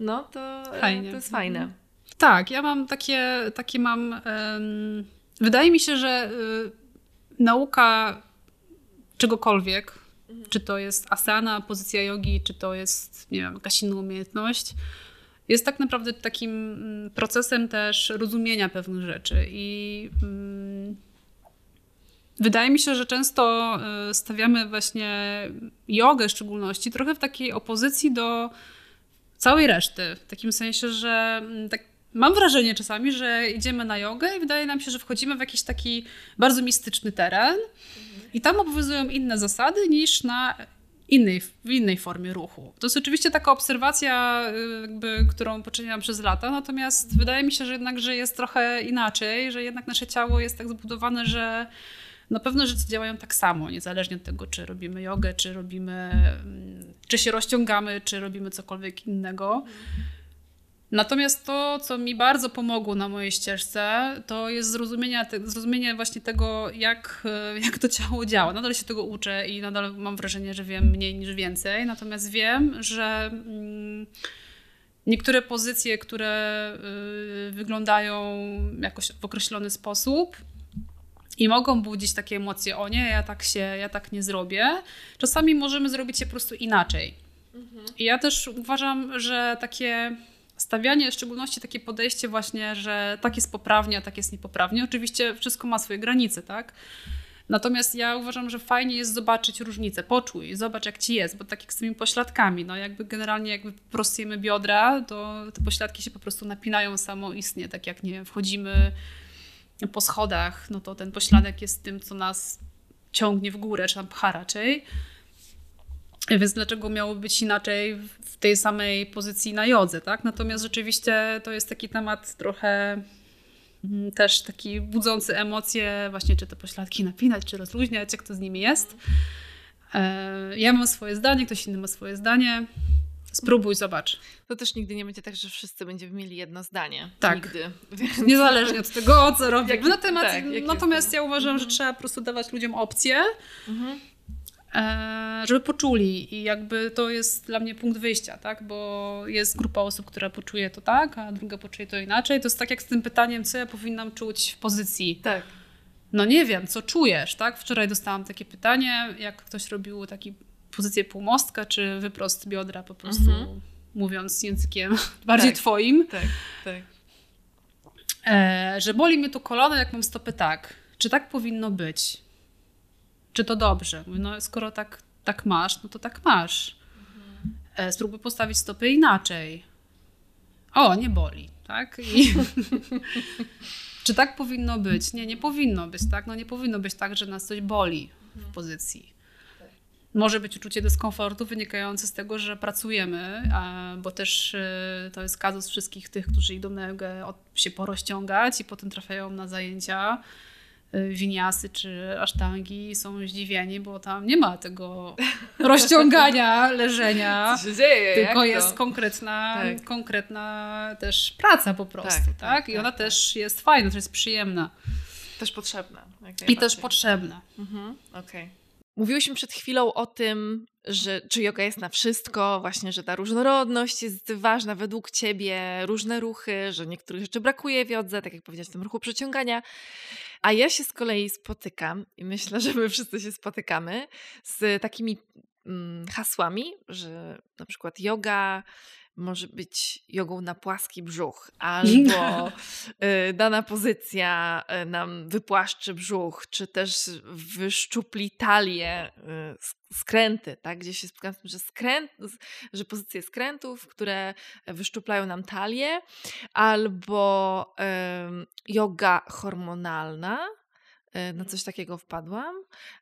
[0.00, 1.10] no to, Fajnie.
[1.10, 1.83] to jest fajne.
[2.18, 4.10] Tak, ja mam takie, takie mam.
[4.10, 5.04] Um,
[5.40, 8.22] wydaje mi się, że y, nauka
[9.18, 9.92] czegokolwiek,
[10.28, 10.48] mhm.
[10.50, 14.74] czy to jest asana, pozycja jogi, czy to jest, nie wiem, jakaś inna umiejętność,
[15.48, 19.46] jest tak naprawdę takim mm, procesem też rozumienia pewnych rzeczy.
[19.48, 20.96] I um,
[22.40, 23.74] wydaje mi się, że często
[24.10, 25.40] y, stawiamy właśnie
[25.88, 28.50] jogę w szczególności trochę w takiej opozycji do
[29.36, 30.16] całej reszty.
[30.16, 34.66] W takim sensie, że mm, tak Mam wrażenie czasami, że idziemy na jogę i wydaje
[34.66, 36.04] nam się, że wchodzimy w jakiś taki
[36.38, 37.56] bardzo mistyczny teren
[38.34, 40.54] i tam obowiązują inne zasady niż na
[41.08, 42.72] innej, w innej formie ruchu.
[42.78, 47.66] To jest oczywiście taka obserwacja, y, jakby, którą poczyniłam przez lata, natomiast wydaje mi się,
[47.66, 51.66] że jednak, że jest trochę inaczej, że jednak nasze ciało jest tak zbudowane, że
[52.30, 56.10] na pewno rzeczy działają tak samo, niezależnie od tego, czy robimy jogę, czy robimy,
[56.44, 59.64] mm, czy się rozciągamy, czy robimy cokolwiek innego.
[60.90, 66.70] Natomiast to, co mi bardzo pomogło na mojej ścieżce, to jest zrozumienie, zrozumienie właśnie tego,
[66.70, 68.52] jak, e, jak to ciało działa.
[68.52, 71.86] Nadal się tego uczę i nadal mam wrażenie, że wiem mniej niż więcej.
[71.86, 74.06] Natomiast wiem, że mm,
[75.06, 76.72] niektóre pozycje, które
[77.48, 78.36] y, wyglądają
[78.80, 80.36] jakoś w określony sposób,
[81.38, 84.82] i mogą budzić takie emocje, o nie, ja tak się, ja tak nie zrobię.
[85.18, 87.14] Czasami możemy zrobić je po prostu inaczej.
[87.54, 87.84] Mhm.
[87.98, 90.16] I ja też uważam, że takie
[90.56, 94.84] stawianie, w szczególności takie podejście właśnie, że tak jest poprawnie, a tak jest niepoprawnie.
[94.84, 96.72] Oczywiście wszystko ma swoje granice, tak?
[97.48, 101.60] Natomiast ja uważam, że fajnie jest zobaczyć różnicę, poczuj, zobacz jak ci jest, bo tak
[101.60, 106.18] jak z tymi pośladkami, no jakby generalnie jakby prostujemy biodra, to te pośladki się po
[106.18, 108.92] prostu napinają samoistnie, tak jak nie wiem, wchodzimy
[109.92, 112.58] po schodach, no to ten pośladek jest tym, co nas
[113.12, 114.84] ciągnie w górę, czy tam pcha raczej.
[116.30, 120.24] Więc dlaczego miało być inaczej w tej samej pozycji na jodze, tak?
[120.24, 123.02] Natomiast rzeczywiście to jest taki temat trochę
[123.84, 128.38] mm, też taki budzący emocje, właśnie czy te pośladki napinać, czy rozluźniać, jak to z
[128.38, 128.96] nimi jest.
[129.94, 132.66] E, ja mam swoje zdanie, ktoś inny ma swoje zdanie.
[133.32, 134.20] Spróbuj, zobacz.
[134.48, 137.10] To też nigdy nie będzie tak, że wszyscy będziemy mieli jedno zdanie.
[137.20, 137.34] Tak.
[137.44, 137.70] Nigdy.
[138.26, 139.74] Niezależnie od tego, co robię.
[139.74, 141.70] Jaki- Na temat, tak, natomiast ja uważam, że Mhm.
[141.70, 143.22] trzeba po prostu dawać ludziom opcje,
[143.68, 144.00] Mhm.
[144.74, 148.62] E, żeby poczuli i jakby to jest dla mnie punkt wyjścia, tak?
[148.62, 152.40] Bo jest grupa osób, która poczuje to tak, a druga poczuje to inaczej.
[152.40, 155.16] To jest tak jak z tym pytaniem, co ja powinnam czuć w pozycji.
[155.16, 155.42] Tak.
[156.12, 157.58] No nie wiem, co czujesz, tak?
[157.58, 160.34] Wczoraj dostałam takie pytanie, jak ktoś robił taki
[160.76, 163.60] pozycję półmostka, czy wyprost biodra po prostu, Mhm.
[163.94, 164.96] mówiąc językiem
[165.26, 165.58] bardziej Tak.
[165.58, 166.06] twoim.
[166.06, 166.22] Tak,
[166.64, 166.74] tak.
[168.26, 170.74] E, że boli mnie tu kolano, jak mam stopy tak.
[170.98, 172.23] Czy tak powinno być?
[173.34, 174.04] Czy to dobrze?
[174.06, 176.76] Mówię, No, skoro tak, tak masz, no to tak masz.
[177.76, 179.64] E, spróbuj postawić stopy inaczej.
[180.74, 182.00] O, nie boli, tak?
[182.14, 182.34] I
[184.04, 185.12] czy tak powinno być?
[185.12, 186.26] Nie, nie powinno być, tak?
[186.26, 189.14] No nie powinno być tak, że nas coś boli w pozycji.
[190.14, 193.50] Może być uczucie dyskomfortu wynikające z tego, że pracujemy,
[193.98, 198.64] bo też y, to jest kazus wszystkich tych, którzy idą na jogę się porozciągać i
[198.64, 200.22] potem trafiają na zajęcia
[201.10, 205.16] winiasy czy asztangi są zdziwieni, bo tam nie ma tego
[205.58, 207.56] rozciągania, leżenia.
[207.58, 208.14] Co się dzieje?
[208.14, 208.76] Tylko Jak jest to?
[208.76, 209.84] konkretna, Tak.
[209.84, 212.36] konkretna też praca po prostu, tak?
[212.40, 212.98] tak, I tak, ona tak.
[212.98, 214.70] też jest fajna, też jest przyjemna
[215.38, 216.02] Też potrzebne.
[216.26, 217.40] jak i też potrzebna.
[217.58, 218.48] Mhm, Okej.
[218.96, 224.02] Mówiłyśmy przed chwilą o tym, że czy yoga jest na wszystko, właśnie, że ta różnorodność
[224.02, 228.68] jest ważna według ciebie, różne ruchy, że niektórych rzeczy brakuje w jodze, tak jak powiedziałeś
[228.68, 229.62] w tym ruchu przeciągania.
[230.44, 234.08] A ja się z kolei spotykam i myślę, że my wszyscy się spotykamy
[234.42, 235.18] z takimi
[235.66, 238.62] mm, hasłami, że na przykład yoga
[239.16, 242.48] może być jogą na płaski brzuch, albo
[243.28, 247.10] y, dana pozycja y, nam wypłaszczy brzuch, czy też
[247.58, 249.22] wyszczupli talię, y,
[249.58, 250.78] sk- skręty, tak?
[250.78, 252.10] Gdzie się spotykam z tym, że, skręt,
[252.72, 254.34] że pozycje skrętów, które
[254.66, 256.00] wyszczuplają nam talię,
[256.54, 257.74] albo
[258.68, 260.48] yoga hormonalna,
[261.34, 262.54] na coś takiego wpadłam.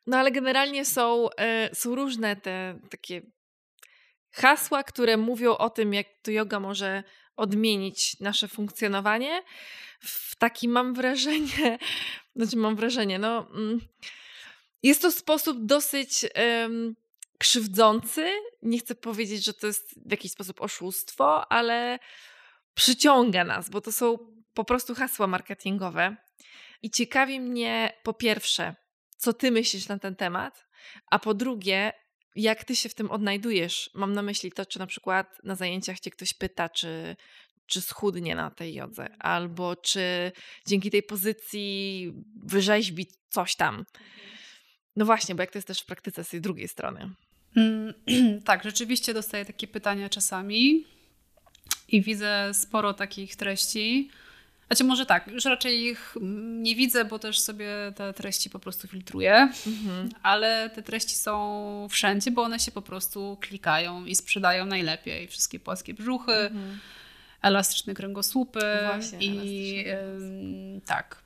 [0.07, 1.29] No ale generalnie są,
[1.73, 3.23] są różne te takie
[4.33, 7.05] hasła, które mówią o tym, jak to yoga może
[7.37, 9.43] odmienić nasze funkcjonowanie.
[10.01, 11.79] W taki mam wrażenie,
[12.37, 13.81] znaczy mam wrażenie, no mm,
[14.83, 16.97] jest to sposób dosyć em,
[17.39, 18.31] krzywdzący.
[18.63, 21.99] Nie chcę powiedzieć, że to jest w jakiś sposób oszustwo, ale
[22.75, 24.19] przyciąga nas, bo to są
[24.55, 26.17] po prostu hasła marketingowe.
[26.83, 28.75] I ciekawi mnie po pierwsze,
[29.17, 30.67] co ty myślisz na ten temat,
[31.11, 31.93] a po drugie,
[32.37, 33.91] jak ty się w tym odnajdujesz.
[33.95, 37.17] Mam na myśli to, czy na przykład na zajęciach cię ktoś pyta, czy,
[37.67, 40.33] czy schudnie na tej jodze, albo czy
[40.67, 42.13] dzięki tej pozycji
[42.45, 43.85] wyrzeźbi coś tam.
[44.97, 47.11] No właśnie, bo jak to jest też w praktyce z tej drugiej strony.
[47.57, 47.95] Mm,
[48.45, 50.85] tak, rzeczywiście dostaję takie pytania czasami
[51.89, 54.11] i widzę sporo takich treści.
[54.73, 57.67] Znaczy może tak, już raczej ich mm, nie widzę, bo też sobie
[57.97, 60.09] te treści po prostu filtruję, Mhm.
[60.23, 65.29] ale te treści są wszędzie, bo one się po prostu klikają i sprzedają najlepiej.
[65.29, 66.79] Wszystkie płaskie brzuchy, Mhm.
[67.43, 71.22] elastyczne kręgosłupy Właśnie, i elastyczne tak.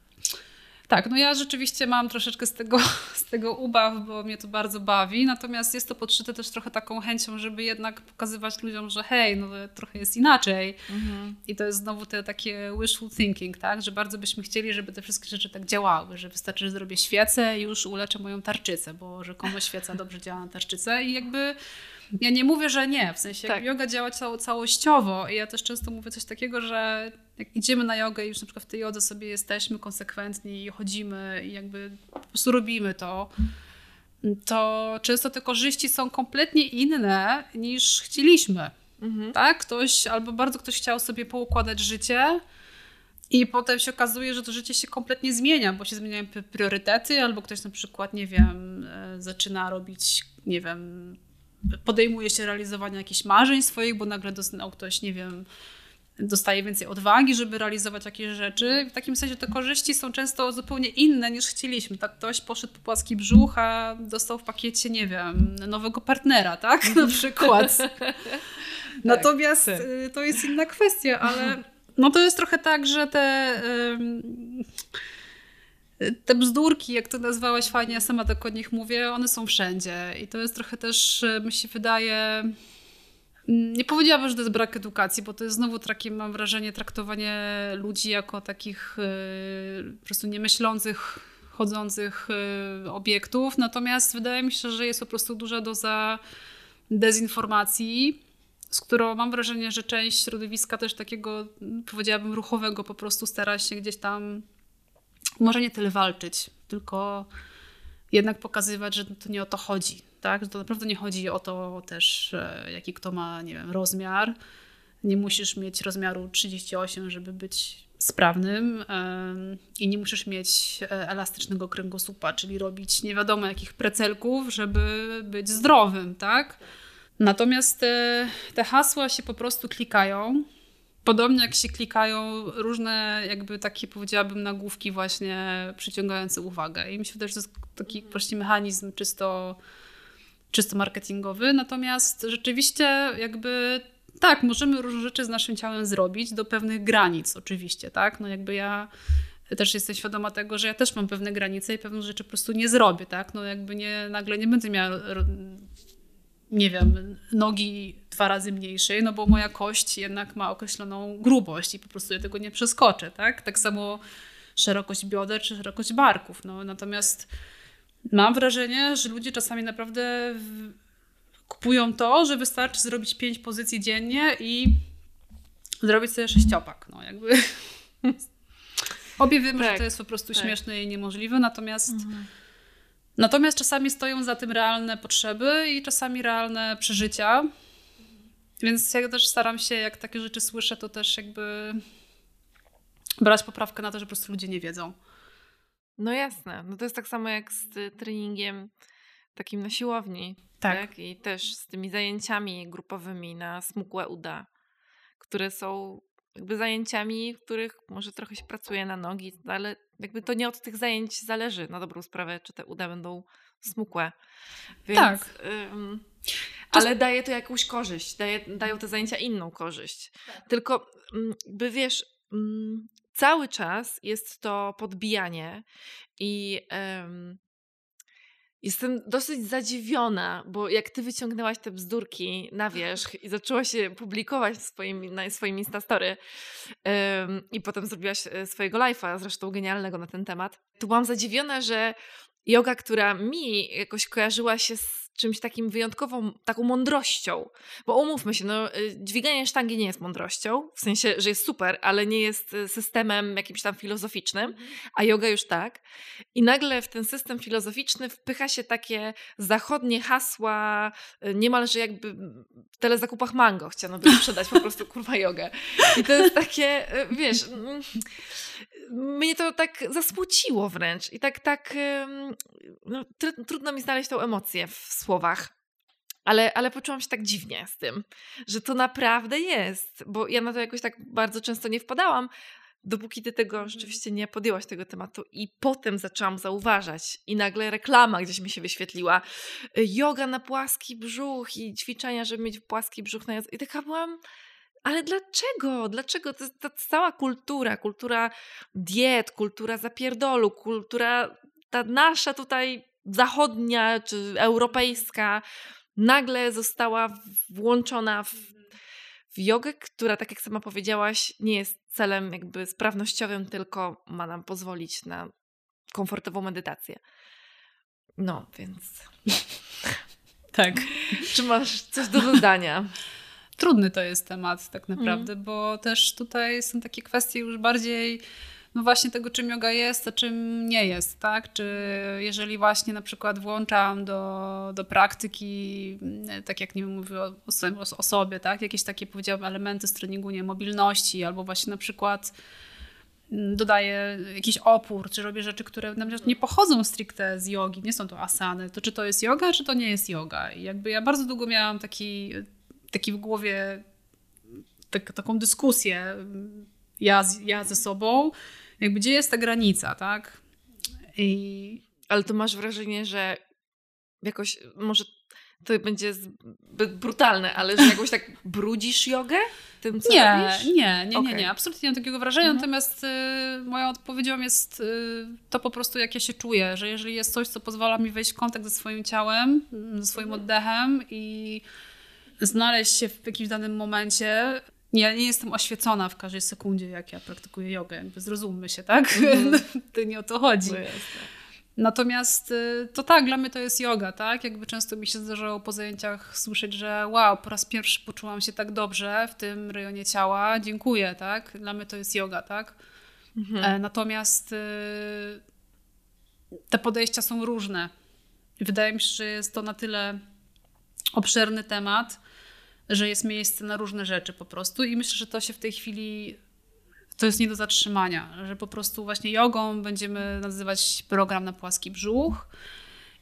[0.89, 2.79] Tak, no ja rzeczywiście mam troszeczkę z tego,
[3.15, 7.01] z tego ubaw, bo mnie to bardzo bawi, natomiast jest to podszyte też trochę taką
[7.01, 10.77] chęcią, żeby jednak pokazywać ludziom, że hej, no trochę jest inaczej.
[10.91, 11.35] Mhm.
[11.49, 13.83] I to jest znowu te takie wishful thinking, tak?
[13.83, 17.59] Że bardzo byśmy chcieli, żeby te wszystkie rzeczy tak działały, że wystarczy, że zrobię świecę
[17.59, 21.55] i już uleczę moją tarczycę, bo rzekomo świeca dobrze działa na tarczycę i jakby
[22.21, 23.65] ja nie mówię, że nie, w sensie Tak.
[23.65, 27.97] yoga działa cało, całościowo i ja też często mówię coś takiego, że jak idziemy na
[27.97, 31.91] jogę i już na przykład w tej jodze sobie jesteśmy konsekwentni i chodzimy i jakby
[32.11, 33.29] po prostu robimy to,
[34.45, 38.71] to często te korzyści są kompletnie inne niż chcieliśmy
[39.03, 39.33] Mhm.
[39.33, 39.59] tak?
[39.59, 42.41] Ktoś, albo bardzo ktoś chciał sobie poukładać życie
[43.31, 47.43] i potem się okazuje, że to życie się kompletnie zmienia, bo się zmieniają priorytety, albo
[47.43, 51.17] ktoś na przykład, nie wiem, e, zaczyna robić, nie wiem,
[51.85, 55.45] podejmuje się realizowania jakichś marzeń swoich, bo nagle dostał ktoś, nie wiem,
[56.19, 58.87] dostaje więcej odwagi, żeby realizować jakieś rzeczy.
[58.91, 61.99] W takim sensie te korzyści są często zupełnie inne niż chcieliśmy.
[61.99, 66.97] Tak ktoś poszedł po płaski brzuch, a dostał w pakiecie, nie wiem, nowego partnera, tak?
[66.97, 67.79] Na przykład.
[69.05, 69.81] Natomiast tak.
[69.81, 71.63] y, to jest inna kwestia, ale
[71.99, 73.55] no to jest trochę tak, że te,
[76.25, 80.15] te bzdurki, jak to nazwałaś fajnie, ja sama tak o nich mówię, one są wszędzie.
[80.23, 82.15] I to jest trochę też, y, mi się wydaje,
[83.49, 86.73] mm, nie powiedziałabym, że to jest brak edukacji, bo to jest znowu takie, mam wrażenie,
[86.73, 91.19] traktowanie ludzi jako takich y, po prostu niemyślących,
[91.51, 92.29] chodzących
[92.85, 93.59] y, obiektów.
[93.59, 96.19] Natomiast wydaje mi się, że jest po prostu duża doza
[96.91, 98.27] dezinformacji
[98.71, 101.47] z którą mam wrażenie, że część środowiska też takiego,
[101.91, 104.43] powiedziałabym, ruchowego po prostu stara się gdzieś tam
[105.41, 107.25] może nie tyle walczyć, tylko
[108.13, 110.45] jednak pokazywać, że to nie o to chodzi, tak?
[110.45, 112.35] Że to naprawdę nie chodzi o to też,
[112.73, 114.35] jaki kto ma, nie wiem, rozmiar.
[115.05, 118.85] Nie musisz mieć rozmiaru 38, żeby być sprawnym
[119.81, 125.49] i nie musisz mieć e, elastycznego kręgosłupa, czyli robić nie wiadomo jakich precelków, żeby być
[125.49, 126.59] zdrowym, tak?
[127.19, 130.45] Natomiast te, te hasła się po prostu klikają.
[131.07, 136.93] Podobnie jak się klikają różne, jakby takie powiedziałabym, nagłówki właśnie przyciągające uwagę.
[136.93, 139.57] I myślę, że to jest taki właśnie mechanizm czysto,
[140.51, 141.53] czysto marketingowy.
[141.53, 142.85] Natomiast rzeczywiście
[143.19, 143.81] jakby
[144.21, 148.21] tak, możemy różne rzeczy z naszym ciałem zrobić do pewnych granic, oczywiście, tak?
[148.21, 148.89] No jakby ja
[149.57, 152.53] też jestem świadoma tego, że ja też mam pewne granice i pewne rzeczy po prostu
[152.53, 153.35] nie zrobię, tak?
[153.35, 154.97] No jakby nie, nagle nie będę miała,
[156.51, 161.79] nie wiem, nogi dwa razy mniejszej, no bo moja kość jednak ma określoną grubość i
[161.79, 163.43] po prostu ja tego nie przeskoczę, tak?
[163.43, 163.99] Tak samo
[164.57, 167.29] szerokość bioder czy szerokość barków, no natomiast
[168.13, 170.35] mam wrażenie, że ludzie czasami naprawdę
[171.49, 174.67] kupują to, że wystarczy zrobić pięć pozycji dziennie i
[175.83, 176.87] zrobić sobie sześciopak.
[176.93, 177.31] No jakby
[179.19, 180.43] obie wiemy, tak, że to jest po prostu tak.
[180.43, 182.27] śmieszne i niemożliwe, natomiast mhm.
[183.19, 187.45] Natomiast czasami stoją za tym realne potrzeby i czasami realne przeżycia.
[188.63, 191.75] Więc ja też staram się, jak takie rzeczy słyszę, to też jakby
[193.21, 194.93] brać poprawkę na to, że po prostu ludzie nie wiedzą.
[195.99, 196.63] No jasne.
[196.63, 198.71] No to jest tak samo jak z treningiem
[199.35, 200.37] takim na siłowni.
[200.61, 200.81] Tak.
[200.81, 200.99] tak.
[200.99, 204.47] I też z tymi zajęciami grupowymi na smukłe uda,
[205.19, 206.01] które są
[206.37, 210.63] jakby zajęciami, w których może trochę się pracuje na nogi, ale jakby to nie od
[210.63, 213.23] tych zajęć zależy na dobrą sprawę, czy te uda będą
[213.61, 214.13] smukłe.
[214.87, 215.43] Więc, tak.
[215.73, 216.05] Ym,
[216.71, 220.13] ale daje to jakąś korzyść, daje, dają te zajęcia inną korzyść.
[220.27, 220.49] Tak.
[220.49, 220.87] Tylko
[221.49, 222.07] by wiesz,
[223.13, 225.63] cały czas jest to podbijanie
[226.19, 226.61] i
[228.67, 234.63] Jestem dosyć zadziwiona, bo jak ty wyciągnęłaś te bzdurki na wierzch i zaczęłaś się publikować
[234.63, 236.17] swoim, na swoim Instastory
[237.53, 241.95] i potem zrobiłaś e, swojego live'a, zresztą genialnego na ten temat, to byłam zadziwiona, że
[242.47, 247.51] yoga, która mi jakoś kojarzyła się z czymś takim wyjątkową, taką mądrością.
[247.87, 251.79] Bo umówmy się, no, y, dźwiganie sztangi nie jest mądrością, w sensie, że jest super,
[251.83, 254.69] ale nie jest y, systemem jakimś tam filozoficznym, mhm.
[254.95, 255.83] a yoga już tak.
[256.35, 260.93] I nagle w ten system filozoficzny wpycha się takie zachodnie hasła,
[261.27, 262.13] y, niemalże jakby
[262.73, 265.51] w telezakupach mango chciano by sprzedać po prostu kurwa jogę.
[265.97, 267.83] I to jest takie, wiesz, mm,
[268.91, 271.75] mnie to tak zasmuciło wręcz i tak, tak
[272.87, 273.05] no,
[273.47, 275.57] trudno mi znaleźć tą emocję w słowach.
[276.25, 278.05] Ale, ale poczułam się tak dziwnie z tym,
[278.47, 282.29] że to naprawdę jest, bo ja na to jakoś tak bardzo często nie wpadałam,
[282.87, 283.69] dopóki ty tego mhm.
[283.69, 288.61] rzeczywiście nie podjęłaś tego tematu i potem zaczęłam zauważać i nagle reklama gdzieś mi się
[288.61, 289.23] wyświetliła.
[289.77, 293.51] Yoga na płaski brzuch i ćwiczenia, żeby mieć płaski brzuch na jazdę.
[293.53, 294.19] I taka byłam,
[294.87, 295.89] ale dlaczego?
[295.89, 298.31] Dlaczego to ta cała kultura, kultura
[298.75, 301.37] diet, kultura zapierdolu, kultura
[301.71, 305.43] ta nasza tutaj zachodnia czy europejska
[305.97, 307.09] nagle została
[307.51, 308.35] włączona w,
[309.35, 314.45] w jogę, która, tak jak sama powiedziałaś, nie jest celem jakby sprawnościowym, tylko ma nam
[314.45, 315.29] pozwolić na
[315.93, 316.99] komfortową medytację.
[318.19, 318.83] No, więc.
[320.53, 320.75] tak.
[321.35, 322.85] Czy masz coś do dodania?
[323.57, 325.45] Trudny to jest temat, tak naprawdę, mm.
[325.45, 328.21] bo też tutaj są takie kwestie już bardziej
[328.77, 331.53] no właśnie tego, czym yoga jest, a czym nie jest, tak?
[331.53, 331.89] Czy
[332.19, 337.33] jeżeli właśnie na przykład włączam do, do praktyki, mm, tak jak nie wiem, mówię o,
[337.99, 338.63] o sobie, tak?
[338.63, 342.33] Jakieś takie, powiedziałabym, elementy z treningu, nie mobilności, albo właśnie na przykład
[343.33, 345.95] mm, dodaję jakiś opór, czy robię rzeczy, które
[346.27, 349.65] nie pochodzą stricte z jogi, nie są to asany, to czy to jest yoga, czy
[349.65, 350.53] to nie jest yoga.
[350.53, 352.33] I jakby ja bardzo długo miałam taki,
[352.99, 353.85] taki w głowie
[354.91, 356.17] tak, taką dyskusję
[357.01, 358.31] ja, ja ze sobą,
[358.81, 360.41] jakby gdzie jest ta granica, tak?
[361.17, 361.83] I...
[362.09, 363.37] Ale to masz wrażenie, że
[364.23, 365.05] jakoś, może
[365.65, 369.37] to będzie zbyt brutalne, ale że jakoś tak brudzisz jogę
[369.81, 370.65] tym, co nie, robisz?
[370.65, 371.35] Nie, nie, nie, okay.
[371.35, 372.57] nie, absolutnie nie mam takiego wrażenia, mhm.
[372.57, 377.15] natomiast y, moją odpowiedzią jest y, to po prostu, jak ja się czuję, że jeżeli
[377.15, 379.63] jest coś, co pozwala mi wejść w kontakt ze swoim ciałem,
[379.95, 380.43] ze swoim mhm.
[380.43, 381.61] oddechem i
[382.41, 384.61] znaleźć się w jakimś danym momencie,
[384.93, 387.97] ja nie jestem oświecona w każdej sekundzie, jak ja praktykuję jogę.
[387.97, 389.17] Jakby zrozummy się, tak?
[389.17, 389.61] Mm.
[389.95, 390.71] to nie o to chodzi.
[391.77, 394.45] Natomiast y, to tak, dla mnie to jest yoga, tak?
[394.45, 398.53] Jakby często mi się zdarzało po zajęciach słyszeć, że wow, po raz pierwszy poczułam się
[398.53, 401.59] tak dobrze w tym rejonie ciała, dziękuję, tak?
[401.61, 402.75] Dla mnie to jest yoga, tak?
[403.37, 403.65] Mhm.
[403.65, 404.57] E, natomiast y,
[406.69, 407.89] te podejścia są różne.
[408.61, 410.19] Wydaje mi się, że jest to na tyle
[411.13, 412.21] obszerny temat,
[412.89, 415.73] że jest miejsce na różne rzeczy po prostu i myślę, że to się w tej
[415.73, 416.37] chwili
[417.17, 421.91] to jest nie do zatrzymania, że po prostu właśnie jogą będziemy nazywać program na płaski
[421.91, 422.49] brzuch.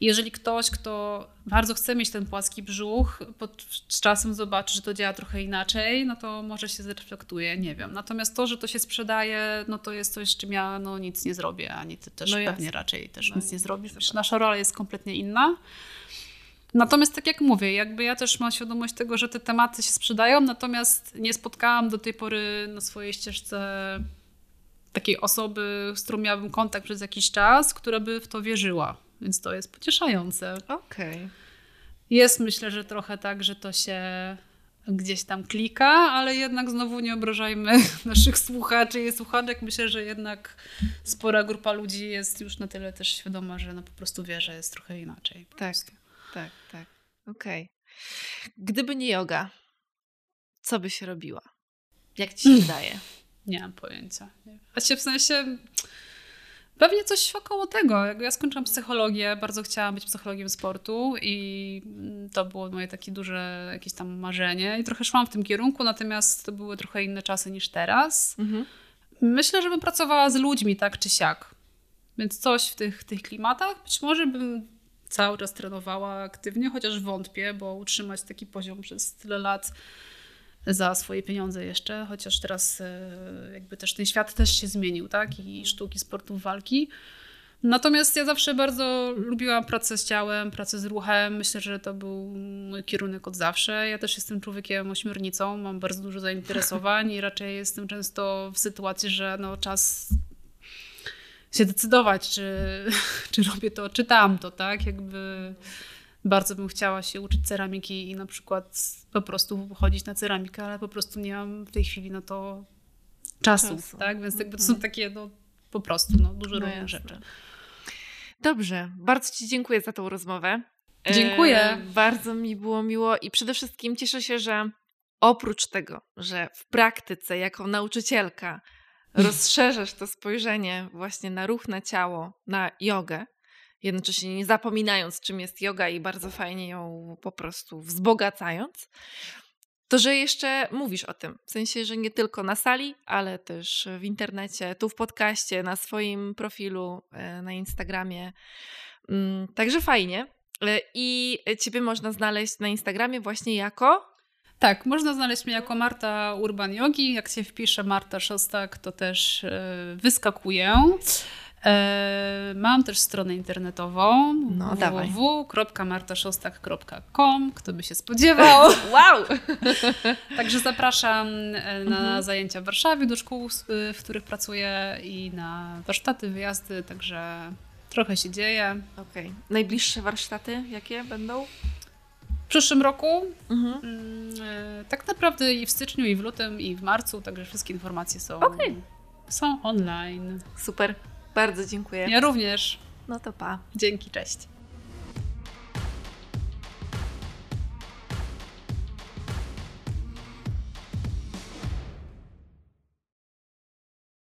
[0.00, 4.94] Jeżeli ktoś, kto bardzo chce mieć ten płaski brzuch, pod, z czasem zobaczy, że to
[4.94, 7.92] działa trochę inaczej, no to może się zreflektuje, nie wiem.
[7.92, 11.24] Natomiast to, że to się sprzedaje, no to jest coś, z czym ja no, nic
[11.24, 14.12] nie zrobię, ani ty też no pewnie raczej też no nic nie zrobisz.
[14.12, 15.56] Nasza rola jest kompletnie inna.
[16.74, 20.40] Natomiast tak jak mówię, jakby ja też mam świadomość tego, że te tematy się sprzedają,
[20.40, 23.98] natomiast nie spotkałam do tej pory na swojej ścieżce
[24.92, 28.96] takiej osoby, z którą miałabym kontakt przez jakiś czas, która by w to wierzyła.
[29.20, 30.54] Więc to jest pocieszające.
[30.68, 31.14] Okej.
[31.14, 31.28] Okay.
[32.10, 34.02] Jest myślę, że trochę tak, że to się
[34.88, 37.72] gdzieś tam klika, ale jednak znowu nie obrażajmy
[38.04, 39.62] naszych słuchaczy i słuchaczek.
[39.62, 40.56] Myślę, że jednak
[41.04, 44.54] spora grupa ludzi jest już na tyle też świadoma, że no po prostu wie, że
[44.54, 45.46] jest trochę inaczej.
[45.50, 45.58] Tak.
[45.58, 46.03] Prostu.
[47.26, 47.62] Okej.
[47.62, 48.52] Okay.
[48.58, 49.50] Gdyby nie yoga,
[50.62, 51.42] co byś robiła?
[52.18, 52.98] Jak ci się wydaje?
[53.46, 54.30] Nie mam pojęcia.
[54.74, 55.58] A się w sensie.
[56.78, 58.04] Pewnie coś około tego.
[58.04, 61.82] Jak ja skończyłam psychologię, bardzo chciałam być psychologiem sportu i
[62.32, 66.46] to było moje takie duże jakieś tam marzenie i trochę szłam w tym kierunku, natomiast
[66.46, 68.36] to były trochę inne czasy niż teraz.
[68.38, 68.66] Mhm.
[69.20, 71.54] Myślę, że bym pracowała z ludźmi tak czy siak.
[72.18, 73.82] Więc coś w tych, tych klimatach.
[73.84, 74.73] Być może bym
[75.14, 79.72] cały czas trenowała aktywnie, chociaż wątpię, bo utrzymać taki poziom przez tyle lat
[80.66, 83.10] za swoje pieniądze jeszcze, chociaż teraz e,
[83.52, 85.38] jakby też ten świat też się zmienił, tak?
[85.38, 86.88] I sztuki sportów walki.
[87.62, 91.36] Natomiast ja zawsze bardzo lubiłam pracę z ciałem, pracę z ruchem.
[91.36, 92.34] Myślę, że to był
[92.70, 93.88] mój kierunek od zawsze.
[93.88, 99.10] Ja też jestem człowiekiem ośmiornicą, mam bardzo dużo zainteresowań i raczej jestem często w sytuacji,
[99.10, 100.08] że no czas
[101.56, 102.84] się decydować, czy,
[103.30, 104.86] czy robię to, czy tamto, tak?
[104.86, 105.54] Jakby
[106.24, 108.78] bardzo bym chciała się uczyć ceramiki i na przykład
[109.12, 112.64] po prostu chodzić na ceramikę, ale po prostu nie mam w tej chwili na to
[113.42, 113.96] czasu, czasu.
[113.96, 114.22] tak?
[114.22, 114.82] Więc jakby to są mhm.
[114.82, 115.30] takie no,
[115.70, 117.20] po prostu no, duże no różne rzeczy.
[118.40, 120.62] Dobrze, bardzo Ci dziękuję za tą rozmowę.
[121.12, 121.60] Dziękuję.
[121.60, 124.70] E, bardzo mi było miło i przede wszystkim cieszę się, że
[125.20, 128.60] oprócz tego, że w praktyce jako nauczycielka
[129.14, 133.26] rozszerzasz to spojrzenie właśnie na ruch, na ciało, na jogę,
[133.82, 138.88] jednocześnie nie zapominając, czym jest yoga i bardzo fajnie ją po prostu wzbogacając,
[139.88, 141.38] to że jeszcze mówisz o tym.
[141.46, 145.76] W sensie, że nie tylko na sali, ale też w internecie, tu w podcaście, na
[145.76, 148.32] swoim profilu e, na Instagramie.
[149.08, 150.26] Mm, także fajnie.
[150.62, 154.13] E, I Ciebie można znaleźć na Instagramie właśnie jako
[154.58, 157.12] tak, można znaleźć mnie jako Marta Urban Yogi.
[157.12, 160.74] Jak się wpisze Marta Szostak, to też e, wyskakuję.
[161.64, 168.70] E, mam też stronę internetową no, www.martaszostak.com, kto by się spodziewał.
[168.94, 169.24] wow!
[170.36, 172.22] Także zapraszam e, na mhm.
[172.22, 177.52] zajęcia w Warszawie do szkół, w których pracuję i na warsztaty, wyjazdy, także
[177.90, 178.76] trochę się dzieje.
[178.92, 179.26] Okej.
[179.26, 179.34] Okay.
[179.50, 181.46] Najbliższe warsztaty jakie będą?
[182.54, 183.74] W przyszłym roku mhm.
[183.84, 187.74] Mm, e, tak naprawdę i w styczniu, i w lutym, i w marcu, także wszystkie
[187.74, 188.74] informacje są, okay.
[189.28, 190.40] są online.
[190.56, 190.94] Super,
[191.34, 192.06] bardzo dziękuję.
[192.08, 192.78] Ja również.
[193.08, 193.58] No to pa.
[193.76, 194.48] Dzięki, cześć.